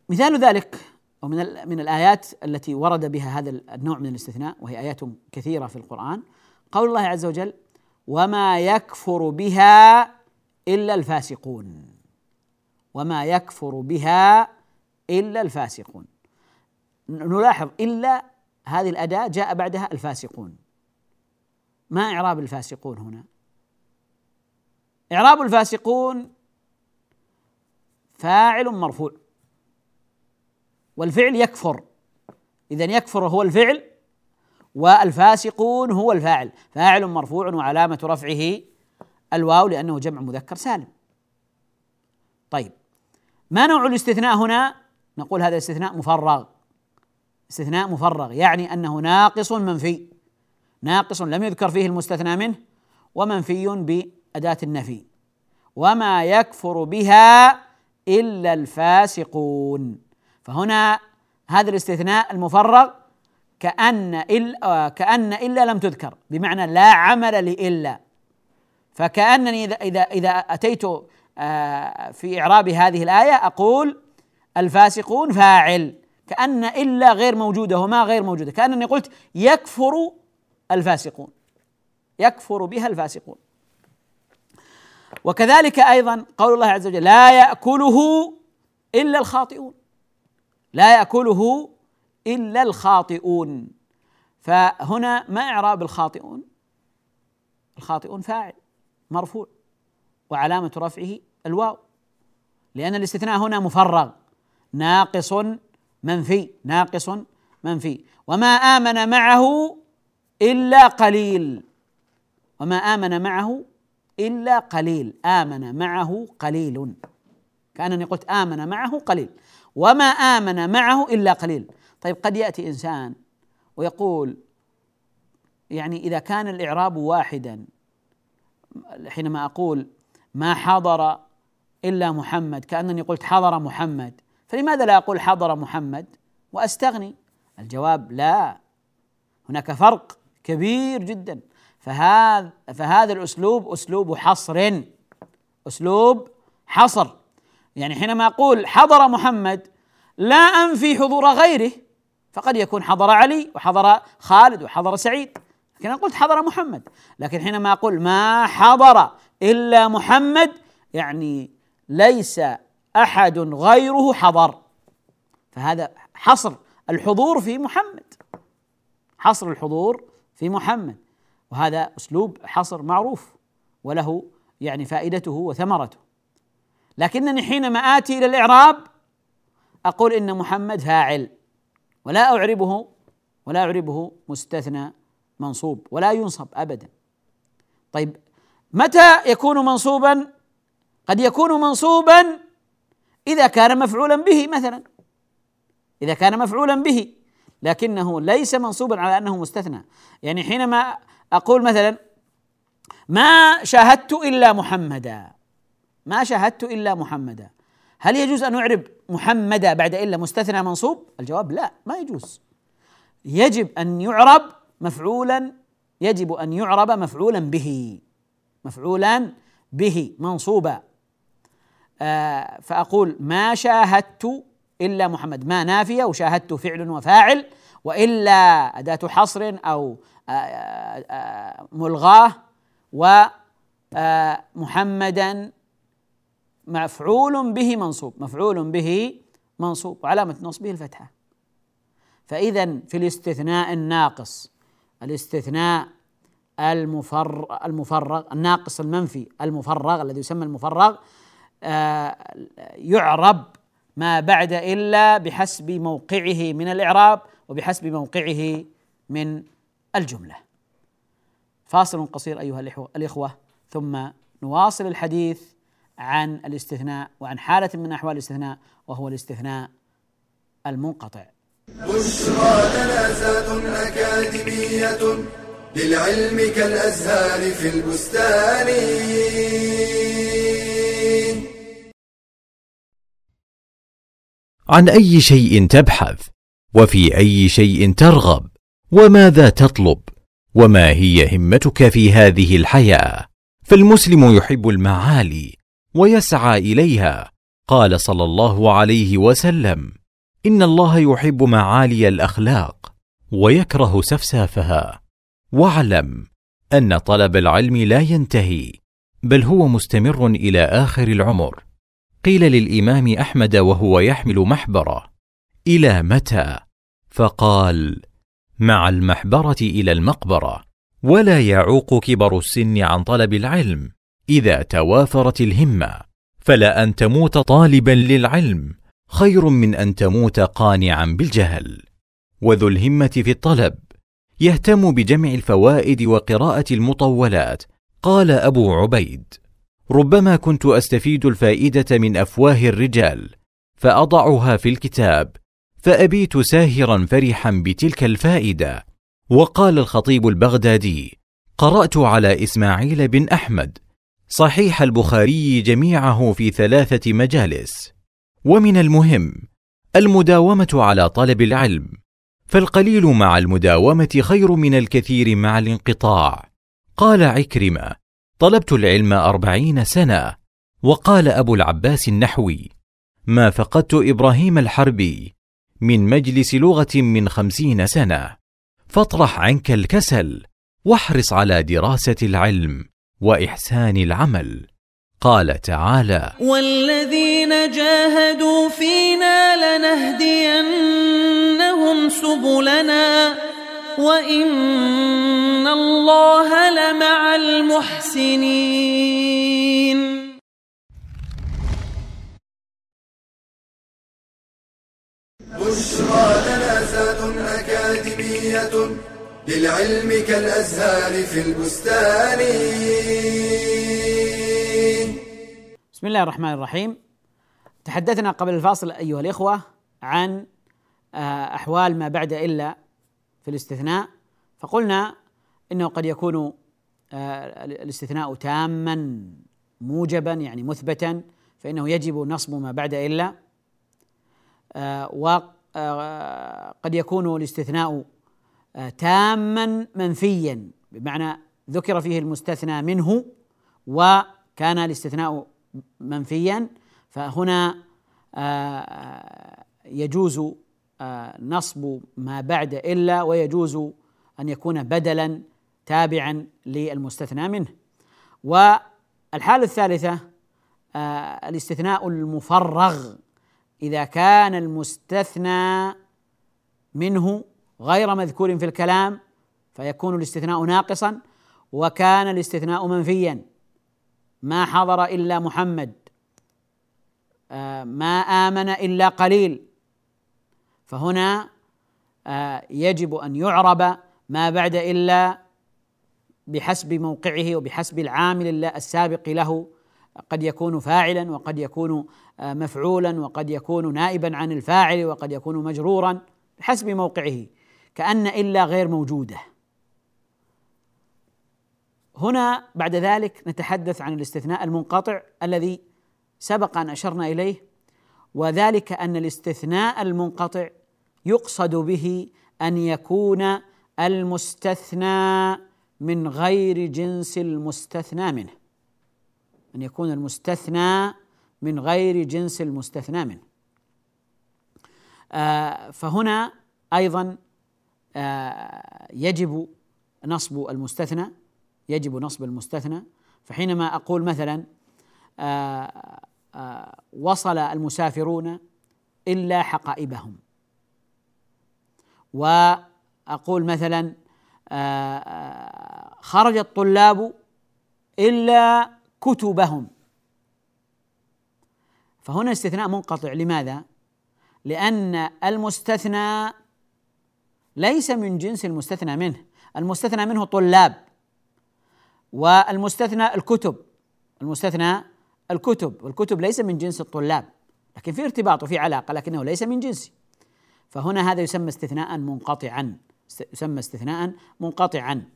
مثال 0.09 0.37
ذلك. 0.45 0.94
ومن 1.25 1.69
من 1.69 1.81
الآيات 1.81 2.27
التي 2.45 2.75
ورد 2.75 3.13
بها 3.13 3.39
هذا 3.39 3.51
النوع 3.51 3.99
من 3.99 4.07
الاستثناء 4.07 4.57
وهي 4.61 4.79
آيات 4.81 5.01
كثيرة 5.33 5.67
في 5.67 5.77
القرآن 5.77 6.23
قول 6.73 6.89
الله 6.89 7.01
عز 7.01 7.25
وجل 7.25 7.53
وما 8.07 8.61
يكفر 8.61 9.31
بها 9.31 10.03
الا 10.69 10.95
الفاسقون 10.95 11.95
وما 12.95 13.25
يكفر 13.25 13.81
بها 13.81 14.49
الا 15.11 15.41
الفاسقون. 15.41 16.07
نلاحظ 17.09 17.69
إلا 17.81 18.25
هذه 18.65 18.91
الأداة 18.91 19.27
جاء 19.27 19.55
بعدها 19.55 19.89
الفاسقون. 19.93 20.57
ما 21.91 22.03
إعراب 22.03 22.39
الفاسقون 22.39 22.99
هنا؟ 22.99 23.25
إعراب 25.13 25.43
الفاسقون 25.43 26.33
فاعل 28.13 28.67
مرفوع. 28.67 29.24
والفعل 30.97 31.37
يكفر. 31.37 31.83
إذا 32.71 32.85
يكفر 32.85 33.29
هو 33.29 33.43
الفعل 33.43 33.83
والفاسقون 34.75 35.93
هو 35.93 36.13
الفاعل. 36.13 36.53
فاعل 36.71 37.07
مرفوع 37.07 37.55
وعلامة 37.55 37.99
رفعه 38.03 38.61
الواو 39.33 39.69
لأنه 39.69 39.99
جمع 39.99 40.21
مذكر 40.21 40.57
سالم. 40.57 40.87
طيب 42.51 42.73
ما 43.51 43.67
نوع 43.67 43.87
الاستثناء 43.87 44.37
هنا؟ 44.37 44.75
نقول 45.19 45.43
هذا 45.43 45.57
استثناء 45.57 45.97
مفرغ. 45.97 46.45
استثناء 47.51 47.89
مفرغ 47.89 48.33
يعني 48.33 48.73
أنه 48.73 48.99
ناقص 48.99 49.53
منفي. 49.53 50.09
ناقص 50.83 51.23
لم 51.23 51.43
يذكر 51.43 51.69
فيه 51.69 51.87
المستثنى 51.87 52.37
منه 52.37 52.55
ومنفي 53.15 53.67
بأداة 53.67 54.57
النفي. 54.63 55.05
وما 55.77 56.25
يكفر 56.25 56.85
بها 56.85 57.61
إلا 58.09 58.53
الفاسقون. 58.53 59.99
فهنا 60.45 61.01
هذا 61.51 61.71
الاستثناء 61.71 62.33
المفرغ 62.33 62.91
كأن 63.61 64.15
إلا 64.15 64.89
كأن 64.89 65.33
إلا 65.33 65.65
لم 65.65 65.79
تذكر 65.79 66.15
بمعنى 66.31 66.67
لا 66.67 66.93
عمل 66.93 67.45
لإلا. 67.45 68.01
فكأنني 68.93 69.65
إذا 69.65 69.75
إذا 69.75 70.01
إذا 70.01 70.31
أتيت 70.31 70.83
آه، 71.39 72.11
في 72.11 72.41
إعراب 72.41 72.69
هذه 72.69 73.03
الآية 73.03 73.47
أقول 73.47 74.01
الفاسقون 74.57 75.33
فاعل 75.33 75.95
كأن 76.27 76.65
إلا 76.65 77.13
غير 77.13 77.37
موجودة 77.37 77.79
وما 77.79 78.03
غير 78.03 78.23
موجودة 78.23 78.53
كأنني 78.53 78.85
قلت 78.85 79.13
يكفر 79.35 79.93
الفاسقون 80.71 81.29
يكفر 82.19 82.65
بها 82.65 82.87
الفاسقون. 82.87 83.37
وكذلك 85.25 85.79
أيضا 85.79 86.25
قول 86.39 86.55
الله 86.55 86.67
عز 86.67 86.87
وجل 86.87 87.05
لا 87.05 87.39
يأكله 87.39 87.99
إلا 88.95 89.19
الخاطئون. 89.19 89.84
لا 90.75 90.99
يأكله 90.99 91.71
إلا 92.27 92.63
الخاطئون. 92.63 93.69
فهنا 94.41 95.25
ما 95.31 95.41
إعراب 95.41 95.83
الخاطئون؟ 95.83 96.43
الخاطئون 97.79 98.21
فاعل 98.21 98.53
مرفوع 99.11 99.47
وعلامة 100.31 100.71
رفعه 100.77 101.19
الواو 101.47 101.77
لأن 102.75 102.95
الاستثناء 102.95 103.39
هنا 103.39 103.61
مفرغ 103.61 104.11
ناقص 104.73 105.33
منفي 106.03 106.51
ناقص 106.65 107.11
منفي. 107.65 108.05
وما 108.27 108.47
آمن 108.47 109.09
معه 109.09 109.77
إلا 110.43 110.87
قليل. 110.87 111.63
وما 112.61 112.77
آمن 112.77 113.23
معه 113.23 113.65
إلا 114.21 114.59
قليل. 114.59 115.15
آمن 115.25 115.79
معه 115.79 116.27
قليل. 116.39 116.95
كأنني 117.75 118.05
قلت 118.05 118.25
آمن 118.25 118.69
معه 118.69 118.99
قليل. 118.99 119.31
وما 119.77 120.05
آمن 120.05 120.73
معه 120.73 121.05
إلا 121.05 121.33
قليل. 121.33 121.71
طيب 122.01 122.17
قد 122.23 122.37
يأتي 122.37 122.67
إنسان 122.67 123.15
ويقول 123.77 124.37
يعني 125.71 125.97
إذا 125.97 126.19
كان 126.19 126.49
الإعراب 126.49 126.97
واحدا 126.97 127.65
حينما 129.07 129.45
أقول 129.45 129.87
ما 130.35 130.55
حضر 130.55 131.19
إلا 131.85 132.13
محمد 132.13 132.65
كأنني 132.65 133.03
قلت 133.03 133.23
حضر 133.23 133.59
محمد 133.59 134.21
فلماذا 134.49 134.85
لا 134.85 134.97
أقول 134.97 135.21
حضر 135.21 135.57
محمد 135.57 136.07
وأستغني؟ 136.53 137.15
الجواب 137.59 138.13
لا. 138.13 138.59
هناك 139.49 139.73
فرق 139.73 140.19
كبير 140.45 141.03
جدا. 141.03 141.41
فهذا 141.79 142.53
فهذا 142.75 143.13
الأسلوب 143.13 143.69
أسلوب 143.69 144.15
حصر. 144.15 144.83
أسلوب 145.67 146.29
حصر. 146.67 147.17
يعني 147.77 147.95
حينما 147.95 148.27
أقول 148.27 148.67
حضر 148.67 149.09
محمد 149.09 149.69
لا 150.19 150.37
أنفي 150.37 150.99
حضور 150.99 151.27
غيره 151.27 151.73
فقد 152.33 152.57
يكون 152.57 152.83
حضر 152.83 153.11
علي 153.11 153.51
وحضر 153.55 154.01
خالد 154.19 154.63
وحضر 154.63 154.97
سعيد. 154.97 155.39
لكن 155.77 155.89
أنا 155.89 155.97
قلت 155.97 156.15
حضر 156.15 156.43
محمد. 156.43 156.89
لكن 157.19 157.41
حينما 157.41 157.73
أقول 157.73 158.01
ما 158.01 158.47
حضر 158.47 159.11
إلا 159.43 159.89
محمد 159.89 160.53
يعني 160.95 161.51
ليس 161.89 162.41
أحد 162.97 163.39
غيره 163.39 164.13
حضر. 164.13 164.55
فهذا 165.53 165.89
حصر 166.15 166.53
الحضور 166.91 167.41
في 167.41 167.59
محمد. 167.59 168.15
حصر 169.19 169.49
الحضور 169.51 170.05
في 170.35 170.49
محمد. 170.49 170.97
وهذا 171.51 171.91
أسلوب 171.99 172.39
حصر 172.45 172.83
معروف 172.83 173.35
وله 173.85 174.25
يعني 174.61 174.85
فائدته 174.85 175.33
وثمرته. 175.33 176.04
لكنني 176.99 177.43
حينما 177.43 177.79
آتي 177.79 178.19
إلى 178.19 178.27
الإعراب 178.27 178.85
أقول 179.87 180.13
إن 180.13 180.39
محمد 180.39 180.81
فاعل 180.81 181.31
ولا 182.05 182.37
أعربه 182.37 182.89
ولا 183.47 183.61
أعربه 183.61 184.13
مستثنى 184.29 184.93
منصوب 185.41 185.87
ولا 185.91 186.13
ينصب 186.13 186.49
ابدا. 186.55 186.89
طيب 187.93 188.17
متى 188.73 189.31
يكون 189.31 189.65
منصوبا؟ 189.65 190.33
قد 191.07 191.21
يكون 191.21 191.61
منصوبا 191.61 192.41
إذا 193.27 193.47
كان 193.47 193.79
مفعولا 193.79 194.17
به 194.17 194.47
مثلا. 194.47 194.83
إذا 196.03 196.15
كان 196.15 196.39
مفعولا 196.39 196.75
به 196.75 197.15
لكنه 197.63 198.21
ليس 198.21 198.55
منصوبا 198.55 199.01
على 199.01 199.19
أنه 199.19 199.37
مستثنى. 199.37 199.85
يعني 200.23 200.43
حينما 200.43 200.97
أقول 201.33 201.63
مثلا 201.63 201.99
ما 203.09 203.65
شاهدت 203.65 204.13
إلا 204.13 204.53
محمدا. 204.53 205.34
ما 206.07 206.25
شاهدت 206.25 206.65
إلا 206.65 206.95
محمدا. 206.95 207.51
هل 207.99 208.17
يجوز 208.17 208.43
أن 208.43 208.55
أعرب 208.55 208.83
محمدا 209.09 209.73
بعد 209.73 209.95
إلا 209.95 210.17
مستثنى 210.17 210.63
منصوب؟ 210.63 211.09
الجواب 211.21 211.53
لا 211.53 211.73
ما 211.87 211.97
يجوز. 211.97 212.41
يجب 213.25 213.79
أن 213.79 214.01
يعرب 214.01 214.43
مفعولا 214.81 215.53
يجب 216.01 216.33
أن 216.33 216.53
يعرب 216.53 216.91
مفعولا 216.91 217.39
به 217.39 218.01
مفعولا 218.65 219.33
به 219.73 220.17
منصوبا. 220.19 220.83
آه 222.03 222.61
فأقول 222.63 223.17
ما 223.21 223.55
شاهدت 223.55 224.45
إلا 224.81 225.09
محمد. 225.09 225.47
ما 225.47 225.65
نافية 225.65 226.05
وشاهدت 226.05 226.55
فعل 226.55 226.91
وفاعل 226.91 227.47
وإلا 227.85 228.33
أداة 228.79 229.09
حصر 229.09 229.57
أو 229.65 229.99
آه 230.29 230.33
آه 230.33 231.69
ملغاة 231.73 232.35
ومحمدا 234.57 235.53
مفعول 236.67 237.53
به 237.53 237.77
منصوب 237.77 238.15
مفعول 238.19 238.71
به 238.71 239.21
منصوب 239.59 239.99
وعلامة 240.03 240.37
نصبه 240.43 240.71
الفتحة. 240.71 241.11
فإذا 242.27 242.79
في 242.89 242.97
الاستثناء 242.97 243.73
الناقص 243.73 244.53
الاستثناء 245.03 245.89
المفرغ 246.61 247.57
المفرغ 247.65 248.23
الناقص 248.33 248.81
المنفي 248.81 249.29
المفرغ 249.41 250.03
الذي 250.03 250.21
يسمى 250.21 250.45
المفرغ 250.45 250.97
آه 251.63 252.17
يعرب 252.75 253.45
ما 253.97 254.21
بعد 254.21 254.53
إلا 254.53 255.19
بحسب 255.19 255.71
موقعه 255.71 256.53
من 256.53 256.69
الإعراب 256.69 257.21
وبحسب 257.49 257.87
موقعه 257.87 258.65
من 259.09 259.43
الجملة. 259.97 260.37
فاصل 261.67 262.07
قصير 262.07 262.41
أيها 262.41 262.61
الإخوة 262.97 263.37
ثم 263.71 264.09
نواصل 264.43 264.87
الحديث 264.87 265.54
عن 265.99 266.35
الاستثناء 266.35 267.11
وعن 267.21 267.39
حالة 267.39 267.71
من 267.75 267.93
أحوال 267.93 268.13
الاستثناء 268.13 268.59
وهو 268.87 269.09
الاستثناء 269.09 269.71
المنقطع. 270.67 271.27
بشرى 271.69 272.55
لنا 272.75 273.09
أكاديمية 273.89 275.25
للعلم 275.77 276.53
كالأزهار 276.57 277.51
في 277.51 277.69
البستان. 277.69 278.69
عن 284.69 284.89
أي 284.89 285.21
شيء 285.21 285.67
تبحث 285.67 286.29
وفي 286.75 287.17
أي 287.17 287.49
شيء 287.49 287.93
ترغب 287.93 288.47
وماذا 288.93 289.49
تطلب 289.49 290.01
وما 290.55 290.91
هي 290.91 291.37
همتك 291.37 291.89
في 291.89 292.13
هذه 292.13 292.57
الحياة. 292.57 293.27
فالمسلم 293.65 294.37
يحب 294.37 294.69
المعالي 294.69 295.64
ويسعى 295.95 296.59
إليها. 296.59 297.31
قال 297.69 298.01
صلى 298.01 298.25
الله 298.25 298.73
عليه 298.73 299.19
وسلم 299.19 299.93
إن 300.47 300.63
الله 300.63 300.99
يحب 300.99 301.43
معالي 301.43 302.09
الأخلاق 302.09 302.95
ويكره 303.33 304.01
سفسافها. 304.01 305.01
واعلم 305.53 306.27
أن 306.73 306.99
طلب 306.99 307.37
العلم 307.37 307.77
لا 307.77 308.01
ينتهي 308.01 308.73
بل 309.23 309.43
هو 309.43 309.69
مستمر 309.69 310.27
إلى 310.27 310.65
آخر 310.65 311.09
العمر. 311.09 311.65
قيل 312.25 312.41
للإمام 312.41 313.09
أحمد 313.09 313.57
وهو 313.57 314.01
يحمل 314.01 314.39
محبره 314.39 315.05
إلى 315.67 316.03
متى؟ 316.03 316.59
فقال 317.11 318.03
مع 318.59 318.89
المحبرة 318.89 319.57
إلى 319.61 319.93
المقبرة 319.93 320.65
ولا 321.03 321.41
يعوق 321.41 322.05
كبر 322.05 322.39
السن 322.39 322.83
عن 322.83 323.03
طلب 323.03 323.35
العلم. 323.35 323.91
إذا 324.29 324.63
توافرت 324.63 325.41
الهمة. 325.41 326.01
فلا 326.41 326.83
أن 326.83 326.95
تموت 326.95 327.39
طالبا 327.39 327.91
للعلم. 327.91 328.75
خير 329.09 329.49
من 329.49 329.75
أن 329.75 329.95
تموت 329.95 330.41
قانعا 330.41 331.05
بالجهل. 331.05 331.83
وذو 332.41 332.69
الهمة 332.69 333.07
في 333.07 333.31
الطلب. 333.31 333.75
يهتم 334.41 334.93
بجمع 334.95 335.35
الفوائد 335.35 336.03
وقراءة 336.03 336.65
المطولات. 336.71 337.63
قال 338.03 338.31
أبو 338.31 338.73
عبيد. 338.73 339.25
ربما 339.91 340.37
كنت 340.37 340.67
أستفيد 340.67 341.27
الفائدة 341.27 341.99
من 341.99 342.17
أفواه 342.17 342.69
الرجال. 342.69 343.31
فأضعها 343.77 344.57
في 344.57 344.69
الكتاب. 344.69 345.37
فأبيت 345.83 346.39
ساهرا 346.39 347.07
فرحا 347.07 347.51
بتلك 347.51 348.05
الفائدة. 348.05 348.87
وقال 349.31 349.79
الخطيب 349.79 350.29
البغدادي. 350.29 351.19
قرأت 351.59 351.97
على 351.97 352.43
إسماعيل 352.43 353.09
بن 353.09 353.29
أحمد. 353.29 353.79
صحيح 354.29 354.83
البخاري 354.83 355.61
جميعه 355.61 356.33
في 356.33 356.51
ثلاثة 356.51 357.13
مجالس. 357.13 357.93
ومن 358.45 358.77
المهم 358.77 359.35
المداومة 359.97 360.69
على 360.75 361.09
طلب 361.09 361.43
العلم 361.43 361.89
فالقليل 362.47 363.07
مع 363.07 363.39
المداومة 363.39 364.09
خير 364.21 364.53
من 364.53 364.75
الكثير 364.75 365.37
مع 365.37 365.59
الانقطاع. 365.59 366.51
قال 366.97 367.23
عكرمة 367.23 367.97
طلبت 368.39 368.73
العلم 368.73 369.13
أربعين 369.13 369.85
سنة. 369.85 370.35
وقال 370.83 371.29
أبو 371.29 371.55
العباس 371.55 372.09
النحوي 372.09 372.71
ما 373.27 373.51
فقدت 373.51 373.95
إبراهيم 373.95 374.59
الحربي 374.59 375.35
من 375.81 376.01
مجلس 376.01 376.55
لغة 376.55 376.95
من 376.95 377.29
خمسين 377.29 377.87
سنة. 377.87 378.37
فاطرح 378.87 379.41
عنك 379.41 379.71
الكسل 379.71 380.45
واحرص 380.85 381.33
على 381.33 381.63
دراسة 381.63 382.17
العلم. 382.23 382.94
وإحسان 383.25 383.97
العمل. 383.97 384.67
قال 385.21 385.61
تعالى 385.61 386.33
والذين 386.41 387.71
جاهدوا 387.71 388.69
فينا 388.69 389.39
لنهدينهم 389.57 390.89
سبلنا 392.09 393.35
وإن 393.99 395.67
الله 395.67 396.71
لمع 396.71 397.35
المحسنين. 397.35 398.85
بشرى 405.61 406.29
لنا 406.47 406.75
أكاديمية 407.61 408.75
للعلم 409.49 410.09
كالأزهار 410.09 411.23
في 411.23 411.41
البستان. 411.41 412.39
بسم 415.93 416.07
الله 416.07 416.23
الرحمن 416.23 416.53
الرحيم. 416.53 416.97
تحدثنا 417.85 418.31
قبل 418.31 418.55
الفاصل 418.55 418.91
أيها 418.91 419.21
الإخوة 419.21 419.61
عن 420.03 420.47
آه، 421.15 421.55
أحوال 421.55 421.99
ما 421.99 422.09
بعد 422.09 422.33
إلا 422.33 422.77
في 423.43 423.51
الاستثناء. 423.51 424.09
فقلنا 424.59 425.15
إنه 425.73 425.89
قد 425.89 426.05
يكون 426.05 426.53
آه، 427.13 427.65
الاستثناء 427.65 428.35
تاما 428.35 429.21
موجبا 429.81 430.33
يعني 430.33 430.63
مثبتا 430.63 431.23
فإنه 431.59 431.91
يجب 431.91 432.17
نصب 432.17 432.55
ما 432.55 432.73
بعد 432.73 432.95
إلا. 432.95 433.35
آه، 434.77 435.15
وقد 435.15 436.95
يكون 436.95 437.37
الاستثناء 437.37 438.05
تاما 438.99 439.87
منفيا 439.95 440.71
بمعنى 440.93 441.41
ذكر 441.71 442.01
فيه 442.01 442.19
المستثنى 442.19 442.83
منه 442.83 443.25
وكان 443.87 444.79
الاستثناء 444.79 445.47
منفيا 446.01 446.69
فهنا 447.11 447.85
آه، 448.35 449.65
يجوز 449.85 450.41
نصب 451.41 452.01
ما 452.17 452.41
بعد 452.41 452.75
إلا 452.75 453.23
ويجوز 453.23 453.77
أن 454.41 454.49
يكون 454.49 454.83
بدلا 454.83 455.43
تابعا 455.87 456.47
للمستثنى 456.67 457.49
منه. 457.49 457.67
الحالة 459.35 459.65
الثالثة 459.65 460.19
آه 460.97 461.49
الاستثناء 461.49 462.09
المفرغ 462.09 463.15
إذا 463.83 464.05
كان 464.05 464.55
المستثنى 464.55 465.95
منه 466.95 467.45
غير 467.81 468.15
مذكور 468.15 468.59
في 468.59 468.65
الكلام 468.65 469.21
فيكون 469.75 470.15
الاستثناء 470.15 470.65
ناقصا 470.65 471.21
وكان 471.73 472.29
الاستثناء 472.29 472.87
منفيا. 472.87 473.43
ما 474.43 474.65
حضر 474.65 475.05
إلا 475.05 475.39
محمد. 475.39 475.93
آه، 477.51 477.85
ما 477.85 478.21
آمن 478.21 478.69
إلا 478.69 479.09
قليل. 479.09 479.67
فهنا 480.87 481.49
آه، 482.27 482.67
يجب 482.71 483.15
أن 483.15 483.37
يعرب 483.37 483.97
ما 484.29 484.51
بعد 484.51 484.75
إلا 484.75 485.39
بحسب 486.47 486.93
موقعه 486.93 487.57
وبحسب 487.57 487.99
العامل 487.99 488.65
السابق 488.65 489.29
له. 489.29 489.69
قد 490.31 490.43
يكون 490.43 490.81
فاعلا 490.81 491.31
وقد 491.31 491.59
يكون 491.59 492.07
آه، 492.41 492.55
مفعولا 492.55 493.21
وقد 493.21 493.51
يكون 493.51 493.93
نائبا 493.93 494.37
عن 494.37 494.53
الفاعل 494.53 495.05
وقد 495.05 495.33
يكون 495.33 495.65
مجرورا 495.65 496.21
بحسب 496.59 496.89
موقعه. 496.89 497.47
كأن 497.95 498.27
إلا 498.27 498.65
غير 498.65 498.89
موجودة. 498.89 499.41
هنا 502.17 502.69
بعد 502.75 502.97
ذلك 502.97 503.43
نتحدث 503.47 504.01
عن 504.01 504.13
الاستثناء 504.13 504.65
المنقطع 504.65 505.23
الذي 505.43 505.81
سبق 506.39 506.79
أن 506.79 506.91
أشرنا 506.91 507.27
إليه 507.27 507.65
وذلك 508.35 508.93
أن 508.93 509.17
الاستثناء 509.17 510.03
المنقطع 510.03 510.69
يقصد 511.27 511.75
به 511.75 512.29
أن 512.63 512.77
يكون 512.77 513.59
المستثنى 514.01 515.53
من 516.01 516.29
غير 516.29 516.87
جنس 516.87 517.39
المستثنى 517.39 518.33
منه. 518.33 518.53
أن 519.75 519.83
يكون 519.83 520.13
المستثنى 520.13 521.15
من 521.63 521.81
غير 521.81 522.23
جنس 522.23 522.61
المستثنى 522.61 523.25
منه. 523.25 523.43
آه 525.33 525.91
فهنا 525.91 526.53
أيضا 526.93 527.37
يجب 529.13 529.69
نصب 530.25 530.67
المستثنى 530.71 531.31
يجب 531.89 532.17
نصب 532.17 532.45
المستثنى. 532.45 533.03
فحينما 533.45 533.95
أقول 533.95 534.23
مثلا 534.23 534.65
آه 535.39 536.21
آه 536.55 537.01
وصل 537.13 537.59
المسافرون 537.59 538.59
إلا 539.29 539.63
حقائبهم 539.63 540.37
وأقول 542.35 543.65
مثلا 543.65 544.15
آه، 544.69 545.19
آه، 545.19 546.17
خرج 546.21 546.57
الطلاب 546.57 547.35
إلا 548.19 548.91
كتبهم. 549.21 549.87
فهنا 552.23 552.53
استثناء 552.53 552.89
منقطع. 552.89 553.33
لماذا؟ 553.33 553.85
لأن 554.65 555.31
المستثنى 555.45 556.53
ليس 557.77 558.11
من 558.11 558.39
جنس 558.39 558.65
المستثنى 558.65 559.17
منه. 559.17 559.45
المستثنى 559.77 560.27
منه 560.27 560.45
طلاب 560.45 561.05
والمستثنى 562.33 563.35
الكتب. 563.35 563.77
المستثنى 564.43 565.05
الكتب. 565.51 566.05
والكتب 566.05 566.41
ليس 566.41 566.61
من 566.61 566.79
جنس 566.79 567.01
الطلاب 567.01 567.49
لكن 567.97 568.13
في 568.13 568.25
ارتباط 568.25 568.63
وفي 568.63 568.79
علاقة 568.79 569.15
لكنه 569.15 569.45
ليس 569.45 569.63
من 569.63 569.81
جنسي. 569.81 570.13
فهنا 570.89 571.33
هذا 571.33 571.43
يسمى 571.43 571.69
استثناء 571.69 572.19
منقطعا. 572.19 572.97
يسمى 573.53 573.79
استثناء 573.79 574.33
منقطعا. 574.61 575.29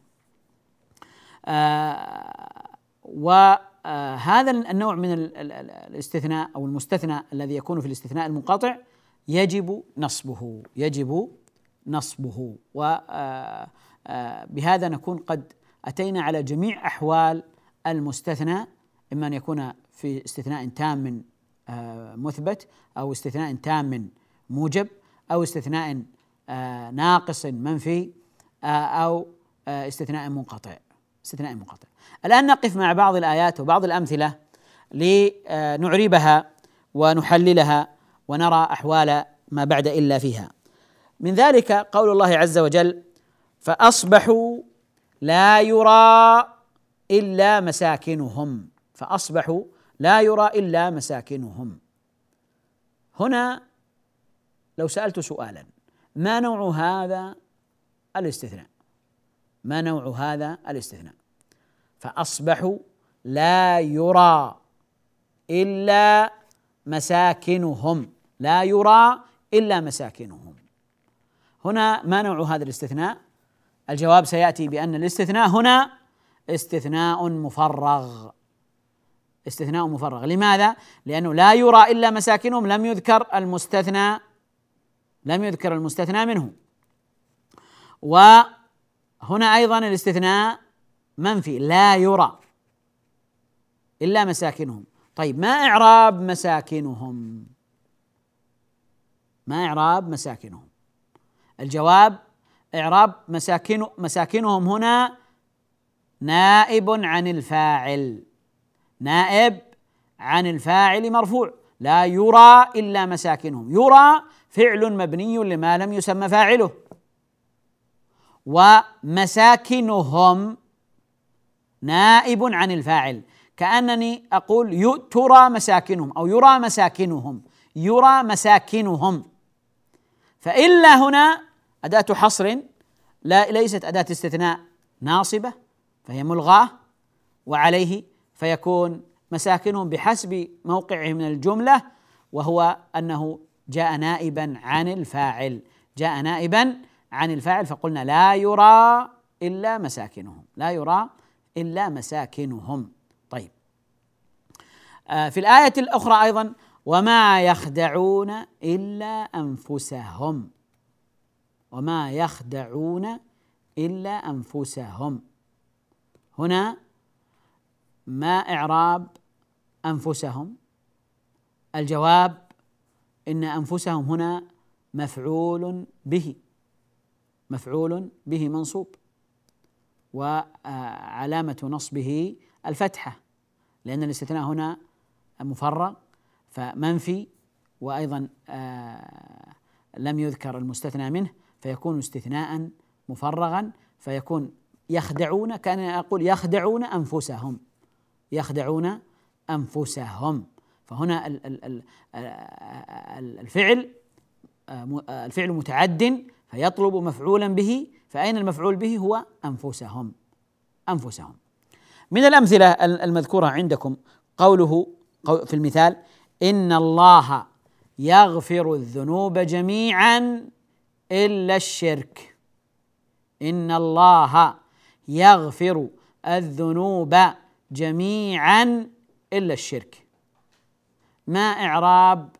آه 1.47 2.69
وهذا 3.03 4.51
النوع 4.51 4.95
من 4.95 5.13
الاستثناء 5.13 6.51
أو 6.57 6.67
المستثنى 6.67 7.25
الذي 7.33 7.57
يكون 7.57 7.81
في 7.81 7.87
الاستثناء 7.87 8.27
المنقطع 8.27 8.77
يجب 9.29 9.83
نصبه. 9.97 10.63
يجب 10.77 11.31
نصبه. 11.89 12.57
وبهذا 12.75 13.67
آه، 14.09 14.87
آه، 14.87 14.89
نكون 14.89 15.19
قد 15.19 15.53
أتينا 15.85 16.23
على 16.23 16.43
جميع 16.43 16.87
أحوال 16.87 17.43
المستثنى 17.87 18.67
إما 19.13 19.27
أن 19.27 19.33
يكون 19.33 19.73
في 19.93 20.25
استثناء 20.25 20.69
تام 20.69 21.25
آه، 21.69 22.15
مثبت 22.17 22.69
أو 22.97 23.13
استثناء 23.13 23.55
تام 23.55 24.11
موجب 24.51 24.89
أو 25.31 25.43
استثناء 25.43 26.03
ناقص 26.93 27.47
منفي 27.47 28.11
أو 28.65 29.27
استثناء 29.69 30.29
منقطع 30.29 30.77
استثناء 31.25 31.55
منقطع. 31.55 31.89
الآن 32.25 32.47
نقف 32.47 32.77
مع 32.77 32.93
بعض 32.93 33.17
الآيات 33.17 33.61
وبعض 33.61 33.85
الأمثلة 33.85 34.35
لنعربها 34.93 36.51
ونحللها 36.95 37.89
ونرى 38.29 38.69
أحوال 38.73 39.25
ما 39.51 39.65
بعد 39.65 39.87
إلا 39.87 40.19
فيها. 40.19 40.51
من 41.21 41.35
ذلك 41.35 41.73
قول 41.73 42.11
الله 42.11 42.39
عز 42.39 42.59
وجل 42.59 43.03
فأصبحوا 43.61 44.63
لا 45.21 45.61
يرى 45.61 46.55
إلا 47.11 47.61
مساكنهم. 47.61 48.69
فأصبحوا 48.95 49.65
لا 49.99 50.21
يرى 50.21 50.47
إلا 50.47 50.91
مساكنهم. 50.91 51.79
هنا 53.21 53.63
لو 54.79 54.89
سألت 54.89 55.21
سؤالا 55.21 55.67
ما 56.17 56.41
نوع 56.41 56.71
هذا 56.71 57.35
الاستثناء؟ 58.17 58.67
ما 59.65 59.81
نوع 59.81 60.09
هذا 60.19 60.59
الاستثناء؟ 60.69 61.15
فأصبحوا 61.99 62.79
لا 63.25 63.81
يرى 63.81 64.61
إلا 65.51 66.33
مساكنهم. 66.87 68.13
لا 68.41 68.63
يرى 68.63 69.21
إلا 69.55 69.81
مساكنهم. 69.81 70.68
هنا 71.65 72.07
ما 72.07 72.23
نوع 72.23 72.43
هذا 72.43 72.65
الاستثناء؟ 72.65 73.19
الجواب 73.91 74.25
سيأتي 74.25 74.69
بأن 74.69 74.95
الاستثناء 74.95 75.49
هنا 75.49 75.99
استثناء 76.51 77.29
مفرغ. 77.29 78.31
استثناء 79.49 79.87
مفرغ. 79.87 80.25
لماذا؟ 80.25 80.77
لأنه 81.07 81.35
لا 81.35 81.55
يرى 81.55 81.93
إلا 81.93 82.11
مساكنهم 82.11 82.67
لم 82.67 82.85
يذكر 82.85 83.27
المستثنى 83.35 84.19
لم 85.25 85.45
يذكر 85.45 85.75
المستثنى 85.75 86.27
منه. 86.27 86.53
وهنا 88.03 89.57
أيضا 89.57 89.79
الاستثناء 89.79 90.61
منفي 91.19 91.59
لا 91.59 91.97
يرى 91.97 92.41
إلا 94.03 94.25
مساكنهم. 94.25 94.85
طيب 95.17 95.39
ما 95.39 95.49
إعراب 95.49 96.21
مساكنهم؟ 96.23 97.47
ما 99.47 99.67
إعراب 99.67 100.09
مساكنهم؟ 100.09 100.68
الجواب 101.61 102.19
إعراب 102.75 103.15
مساكن 103.29 103.87
مساكنهم 103.99 104.69
هنا 104.69 105.17
نائب 106.21 106.91
عن 106.91 107.27
الفاعل. 107.27 108.25
نائب 109.01 109.61
عن 110.21 110.47
الفاعل 110.47 111.13
مرفوع. 111.13 111.55
لا 111.81 112.05
يرى 112.05 112.69
إلا 112.77 113.07
مساكنهم. 113.07 113.71
يرى 113.73 114.23
فعل 114.49 114.97
مبني 114.97 115.37
لما 115.39 115.79
لم 115.79 115.93
يسمى 115.93 116.29
فاعله. 116.29 116.71
ومساكنهم 119.05 120.57
نائب 121.83 122.45
عن 122.45 122.71
الفاعل. 122.71 123.23
كأنني 123.57 124.25
أقول 124.33 125.09
ترى 125.11 125.49
مساكنهم 125.49 126.13
أو 126.13 126.27
يرى 126.27 126.59
مساكنهم. 126.59 127.43
يرى 127.77 128.23
مساكنهم. 128.23 129.25
فإلا 130.41 131.09
هنا 131.09 131.48
أداة 131.85 132.15
حصر 132.15 132.57
لا 133.23 133.51
ليست 133.51 133.85
أداة 133.85 134.07
استثناء 134.11 134.61
ناصبة 135.01 135.53
فهي 136.05 136.25
ملغاة 136.25 136.71
وعليه 137.47 138.05
فيكون 138.35 139.03
مساكنهم 139.33 139.89
بحسب 139.89 140.49
موقعه 140.65 141.13
من 141.13 141.27
الجملة 141.27 141.83
وهو 142.33 142.77
أنه 142.97 143.41
جاء 143.69 143.97
نائبا 143.97 144.55
عن 144.63 144.89
الفاعل. 144.89 145.63
جاء 145.99 146.21
نائبا 146.21 146.77
عن 147.13 147.31
الفاعل 147.31 147.67
فقلنا 147.67 148.05
لا 148.05 148.35
يرى 148.35 149.11
إلا 149.43 149.79
مساكنهم. 149.79 150.45
لا 150.57 150.71
يرى 150.71 151.11
إلا 151.57 151.89
مساكنهم. 151.89 152.93
طيب. 153.31 153.51
آه 155.09 155.29
في 155.29 155.41
الآية 155.41 155.73
الأخرى 155.79 156.23
أيضا 156.23 156.53
وما 156.87 157.43
يخدعون 157.43 158.31
إلا 158.63 159.23
أنفسهم. 159.23 160.51
وما 161.71 162.13
يخدعون 162.13 163.19
إلا 163.79 164.11
أنفسهم. 164.11 165.23
هنا 166.39 166.77
ما 168.07 168.39
إعراب 168.39 169.09
أنفسهم؟ 169.85 170.57
الجواب 171.75 172.49
إن 173.29 173.45
أنفسهم 173.45 174.05
هنا 174.05 174.45
مفعول 174.95 175.87
به 176.07 176.35
مفعول 177.51 178.11
به 178.27 178.49
منصوب 178.49 178.95
وعلامة 180.13 181.57
نصبه 181.63 182.37
الفتحة 182.67 183.21
لأن 183.85 184.03
الاستثناء 184.03 184.45
هنا 184.45 184.79
مفرغ 185.41 185.95
فمنفي 186.51 187.29
وأيضا 187.81 188.29
آه 188.49 189.55
لم 189.97 190.19
يذكر 190.19 190.59
المستثنى 190.59 191.11
منه. 191.11 191.31
فيكون 191.61 191.99
استثناء 191.99 192.69
مفرغا 193.09 193.71
فيكون 193.99 194.51
يخدعون 194.91 195.57
كان 195.57 195.79
أقول 195.79 196.27
يخدعون 196.27 196.85
أنفسهم. 196.85 197.59
يخدعون 198.33 198.99
أنفسهم. 199.51 200.47
فهنا 200.85 201.27
الفعل 203.41 203.91
الفعل 205.09 205.53
متعد 205.53 206.27
فيطلب 206.49 206.95
مفعولا 206.95 207.49
به. 207.49 207.87
فأين 208.09 208.37
المفعول 208.37 208.77
به؟ 208.77 208.99
هو 208.99 209.25
أنفسهم. 209.45 210.13
أنفسهم. 210.89 211.37
من 212.11 212.25
الأمثلة 212.25 212.67
المذكورة 212.85 213.47
عندكم 213.47 213.97
قوله 214.37 214.87
في 215.25 215.55
المثال 215.55 215.97
إن 216.43 216.73
الله 216.73 217.47
يغفر 217.99 218.75
الذنوب 218.75 219.39
جميعا. 219.39 220.45
إلا 221.13 221.57
الشرك. 221.57 222.37
إن 223.43 223.71
الله 223.71 224.55
يغفر 225.09 225.89
الذنوب 226.27 227.17
جميعا 227.71 228.91
إلا 229.33 229.53
الشرك. 229.55 230.07
ما 231.27 231.41
إعراب 231.41 232.37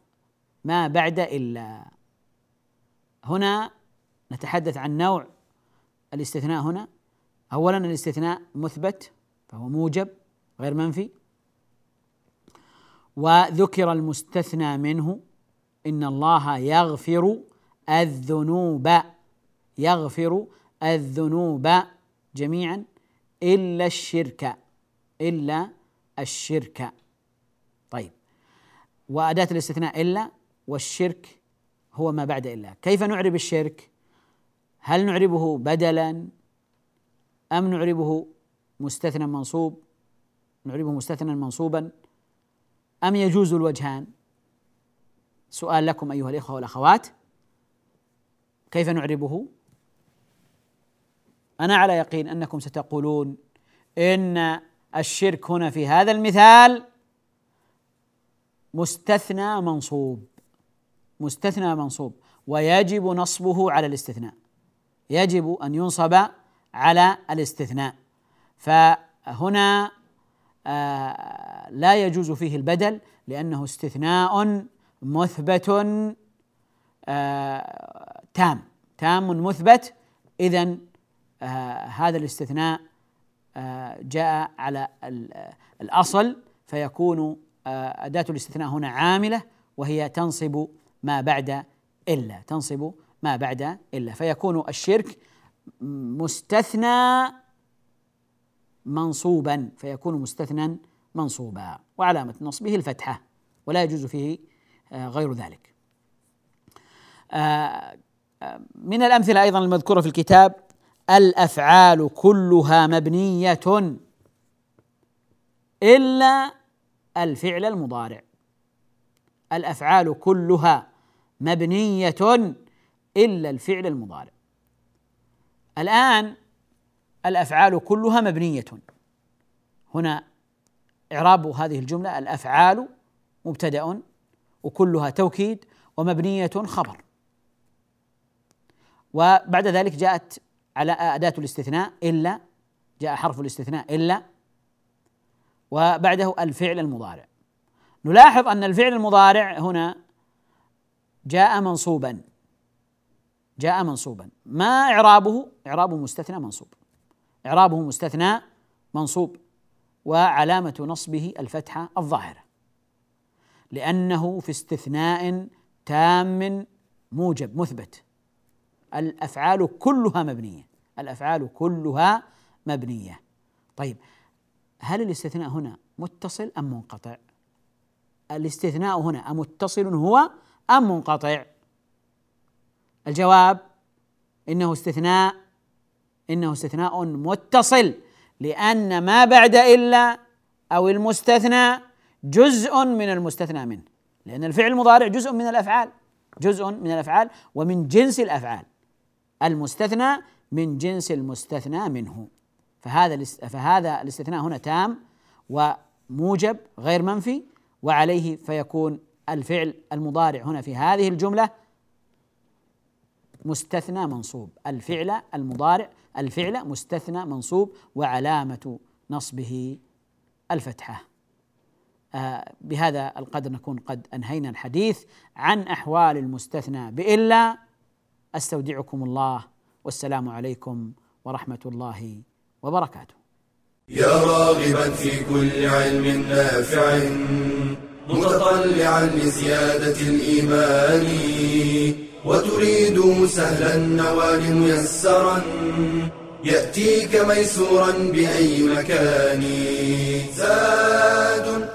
ما 0.65 0.89
بعد 0.89 1.19
إلا. 1.19 1.85
هنا 3.25 3.71
نتحدث 4.33 4.77
عن 4.77 4.97
نوع 4.97 5.27
الاستثناء 6.15 6.63
هنا. 6.63 6.89
اولا 7.53 7.77
الاستثناء 7.77 8.43
مثبت 8.55 9.13
فهو 9.49 9.69
موجب 9.69 10.09
غير 10.61 10.75
منفي. 10.75 11.11
وذكر 13.17 13.93
المستثنى 13.93 14.79
منه 14.79 15.21
إن 15.87 16.05
الله 16.05 16.59
يغفر 16.59 17.39
الذنوب. 17.89 18.89
يغفر 19.79 20.47
الذنوب 20.83 21.69
جميعا 22.37 22.85
إلا 23.43 23.87
الشرك 23.87 24.57
إلا 25.21 25.71
الشرك. 26.19 26.93
طيب. 27.91 28.13
وأداة 29.09 29.49
الاستثناء 29.51 30.01
إلا 30.01 30.31
والشرك 30.67 31.39
هو 31.95 32.13
ما 32.13 32.25
بعد 32.25 32.47
إلا. 32.47 32.75
كيف 32.83 33.03
نعرب 33.03 33.35
الشرك؟ 33.35 33.91
هل 34.79 35.07
نعربه 35.07 35.59
بدلا؟ 35.59 36.29
أم 37.53 37.71
نعربه 37.71 38.27
مستثنى 38.81 39.27
منصوب؟ 39.27 39.83
نعربه 40.65 40.93
مستثنى 40.93 41.35
منصوبا؟ 41.35 41.91
أم 43.05 43.17
يجوز 43.17 43.55
الوجهان؟ 43.55 44.07
سؤال 45.51 45.87
لكم 45.87 46.13
أيها 46.13 46.31
الإخوة 46.31 46.57
والأخوات. 46.57 47.07
كيف 48.71 48.89
نعربه؟ 48.89 49.47
أنا 51.61 51.77
على 51.77 51.93
يقين 51.93 52.29
أنكم 52.29 52.61
ستقولون 52.61 53.37
إن 53.99 54.61
الشرك 54.97 55.51
هنا 55.51 55.71
في 55.71 55.87
هذا 55.87 56.13
المثال 56.13 56.85
مستثنى 58.75 59.61
منصوب 59.61 60.27
مستثنى 61.21 61.75
منصوب 61.75 62.15
ويجب 62.47 63.07
نصبه 63.07 63.73
على 63.73 63.87
الاستثناء 63.87 64.35
يجب 65.11 65.59
أن 65.63 65.75
ينصب 65.75 66.25
على 66.75 67.19
الاستثناء. 67.31 67.95
فهنا 68.57 69.91
آه 70.67 71.71
لا 71.71 72.07
يجوز 72.07 72.31
فيه 72.31 72.57
البدل 72.57 73.01
لأنه 73.29 73.65
استثناء 73.65 74.65
مثبت 75.03 75.69
آه 77.09 78.18
تام. 78.35 78.65
تام 78.99 79.43
مثبت. 79.45 79.95
اذا 80.41 80.79
آه 81.43 81.87
هذا 81.87 82.17
الاستثناء 82.17 82.81
آه 83.57 83.99
جاء 84.03 84.51
على 84.59 84.89
الأصل 85.81 86.43
فيكون 86.67 87.37
آه 87.67 88.07
أداة 88.07 88.25
الاستثناء 88.31 88.69
هنا 88.69 88.89
عاملة 88.89 89.43
وهي 89.77 90.09
تنصب 90.09 90.67
ما 91.03 91.21
بعد 91.21 91.65
إلا. 92.09 92.43
تنصب 92.47 92.93
ما 93.23 93.37
بعد 93.37 93.79
إلا. 93.95 94.13
فيكون 94.13 94.69
الشرك 94.69 95.19
مستثنى 95.81 97.33
منصوبا. 98.85 99.71
فيكون 99.77 100.21
مستثنى 100.21 100.77
منصوبا. 101.15 101.79
وعلامة 101.99 102.35
نصبه 102.41 102.75
الفتحة. 102.75 103.23
ولا 103.67 103.83
يجوز 103.83 104.07
فيه 104.07 104.39
غير 104.93 105.33
ذلك. 105.33 105.75
من 108.75 109.03
الأمثلة 109.03 109.43
أيضا 109.43 109.59
المذكورة 109.59 110.01
في 110.01 110.07
الكتاب 110.07 110.55
الأفعال 111.11 112.11
كلها 112.15 112.87
مبنية 112.87 113.61
إلا 115.83 116.53
الفعل 117.17 117.65
المضارع. 117.65 118.23
الأفعال 119.53 120.19
كلها 120.19 120.87
مبنية 121.41 122.15
إلا 123.17 123.51
الفعل 123.51 123.87
المضارع. 123.87 124.33
الآن 125.79 126.35
الأفعال 127.27 127.79
كلها 127.85 128.21
مبنية. 128.21 128.65
هنا 129.95 130.25
إعراب 131.13 131.47
هذه 131.47 131.79
الجملة 131.79 132.19
الأفعال 132.19 132.89
مبتدأ 133.45 134.03
وكلها 134.63 135.11
توكيد 135.11 135.65
ومبنية 135.97 136.51
خبر. 136.67 137.08
وبعد 139.15 139.67
ذلك 139.67 139.93
جاءت 139.93 140.39
على 140.77 140.93
أداة 140.93 141.35
الاستثناء 141.39 141.93
إلا 142.03 142.41
جاء 143.01 143.15
حرف 143.15 143.41
الاستثناء 143.41 143.95
إلا 143.95 144.23
وبعده 145.71 146.35
الفعل 146.39 146.79
المضارع. 146.79 147.29
نلاحظ 148.05 148.49
أن 148.49 148.65
الفعل 148.65 148.93
المضارع 148.93 149.59
هنا 149.59 149.97
جاء 151.27 151.61
منصوبا. 151.61 152.21
جاء 153.59 153.85
منصوبا. 153.85 154.31
ما 154.47 154.67
إعرابه؟ 154.67 155.49
اعرابه 155.67 155.97
مستثنى 155.97 156.39
منصوب. 156.39 156.75
إعرابه 157.47 157.81
مستثنى 157.83 158.41
منصوب. 158.95 159.37
وعلامة 160.05 160.75
نصبه 160.81 161.35
الفتحة 161.39 161.91
الظاهرة. 161.99 162.45
لأنه 163.71 164.41
في 164.41 164.51
استثناء 164.51 165.47
تام 165.87 166.67
موجب 167.13 167.57
مثبت. 167.57 168.03
الأفعال 168.95 169.79
كلها 169.79 170.23
مبنية. 170.23 170.67
الأفعال 170.99 171.49
كلها 171.55 172.23
مبنية. 172.67 173.21
طيب 173.77 173.97
هل 174.81 175.03
الاستثناء 175.03 175.49
هنا 175.49 175.77
متصل 175.99 176.53
أم 176.59 176.65
منقطع؟ 176.65 177.17
الاستثناء 178.31 179.01
هنا 179.01 179.31
أمتصل 179.31 179.87
هو 179.87 180.31
أم 180.71 180.83
منقطع؟ 180.83 181.45
الجواب 183.07 183.59
إنه 184.49 184.73
استثناء 184.73 185.35
إنه 186.31 186.53
استثناء 186.53 187.05
متصل 187.05 187.95
لأن 188.41 189.05
ما 189.05 189.25
بعد 189.25 189.55
إلا 189.55 190.19
أو 190.73 190.89
المستثنى 190.89 191.81
جزء 192.25 192.85
من 192.85 193.09
المستثنى 193.09 193.67
منه 193.67 193.83
لأن 194.27 194.45
الفعل 194.45 194.71
المضارع 194.71 195.07
جزء 195.07 195.33
من 195.33 195.47
الأفعال 195.49 195.91
جزء 196.41 196.71
من 196.71 196.91
الأفعال 196.91 197.31
ومن 197.55 197.89
جنس 197.89 198.21
الأفعال. 198.21 198.65
المستثنى 199.43 200.23
من 200.53 200.79
جنس 200.79 201.13
المستثنى 201.13 201.89
منه. 201.89 202.29
فهذا 202.81 203.25
فهذا 203.25 204.03
الاستثناء 204.03 204.41
هنا 204.41 204.57
تام 204.57 204.99
وموجب 205.49 206.57
غير 206.79 207.03
منفي 207.03 207.45
وعليه 207.83 208.37
فيكون 208.37 209.01
الفعل 209.29 209.75
المضارع 209.93 210.43
هنا 210.43 210.61
في 210.61 210.77
هذه 210.77 211.09
الجملة 211.09 211.51
مستثنى 213.45 214.07
منصوب. 214.07 214.51
الفعل 214.67 215.23
المضارع 215.35 215.91
الفعل 216.19 216.69
مستثنى 216.69 217.25
منصوب 217.25 217.73
وعلامة 217.95 218.79
نصبه 219.11 219.79
الفتحة. 220.51 221.05
آه 222.15 222.53
بهذا 222.61 223.13
القدر 223.19 223.53
نكون 223.53 223.79
قد 223.79 224.07
أنهينا 224.15 224.49
الحديث 224.49 225.05
عن 225.37 225.63
أحوال 225.63 226.17
المستثنى. 226.17 226.91
بإلا 226.91 227.68
أستودعكم 228.35 229.03
الله 229.03 229.45
والسلام 229.85 230.29
عليكم 230.29 230.93
ورحمة 231.25 231.59
الله 231.67 232.23
وبركاته. 232.63 233.15
يا 233.89 234.07
راغبا 234.07 234.91
في 234.91 235.25
كل 235.25 235.67
علم 235.67 236.07
نافع 236.29 236.99
متطلعا 238.09 239.07
لزيادة 239.07 240.01
الإيمان 240.01 241.07
وتريد 242.25 243.27
سهلا 243.27 243.75
النوال 243.75 244.57
ميسرا 244.57 245.43
يأتيك 246.45 247.17
ميسورا 247.17 247.93
بأي 247.93 248.63
مكان. 248.63 249.43
زاد 250.37 251.69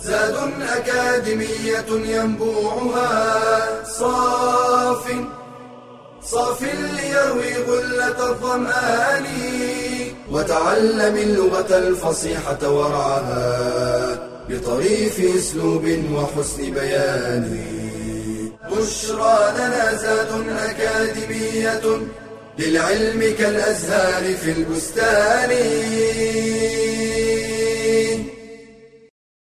زاد 0.00 0.36
أكاديمية 0.62 1.90
ينبوعها 2.16 3.84
صاف 3.84 5.04
صاف 6.24 6.62
ليروي 6.62 7.54
غلة 7.68 8.30
الظمآن 8.30 9.26
وتعلم 10.30 11.16
اللغة 11.16 11.78
الفصيحة 11.78 12.68
ورعاها 12.70 14.28
بطريف 14.48 15.20
أسلوب 15.36 15.84
وحسن 16.14 16.70
بيان. 16.70 17.64
بشرى 18.70 19.52
لنا 19.56 19.94
زاد 19.94 20.28
أكاديمية 20.48 22.00
للعلم 22.58 23.34
كالأزهار 23.38 24.34
في 24.34 24.50
البستان. 24.50 25.50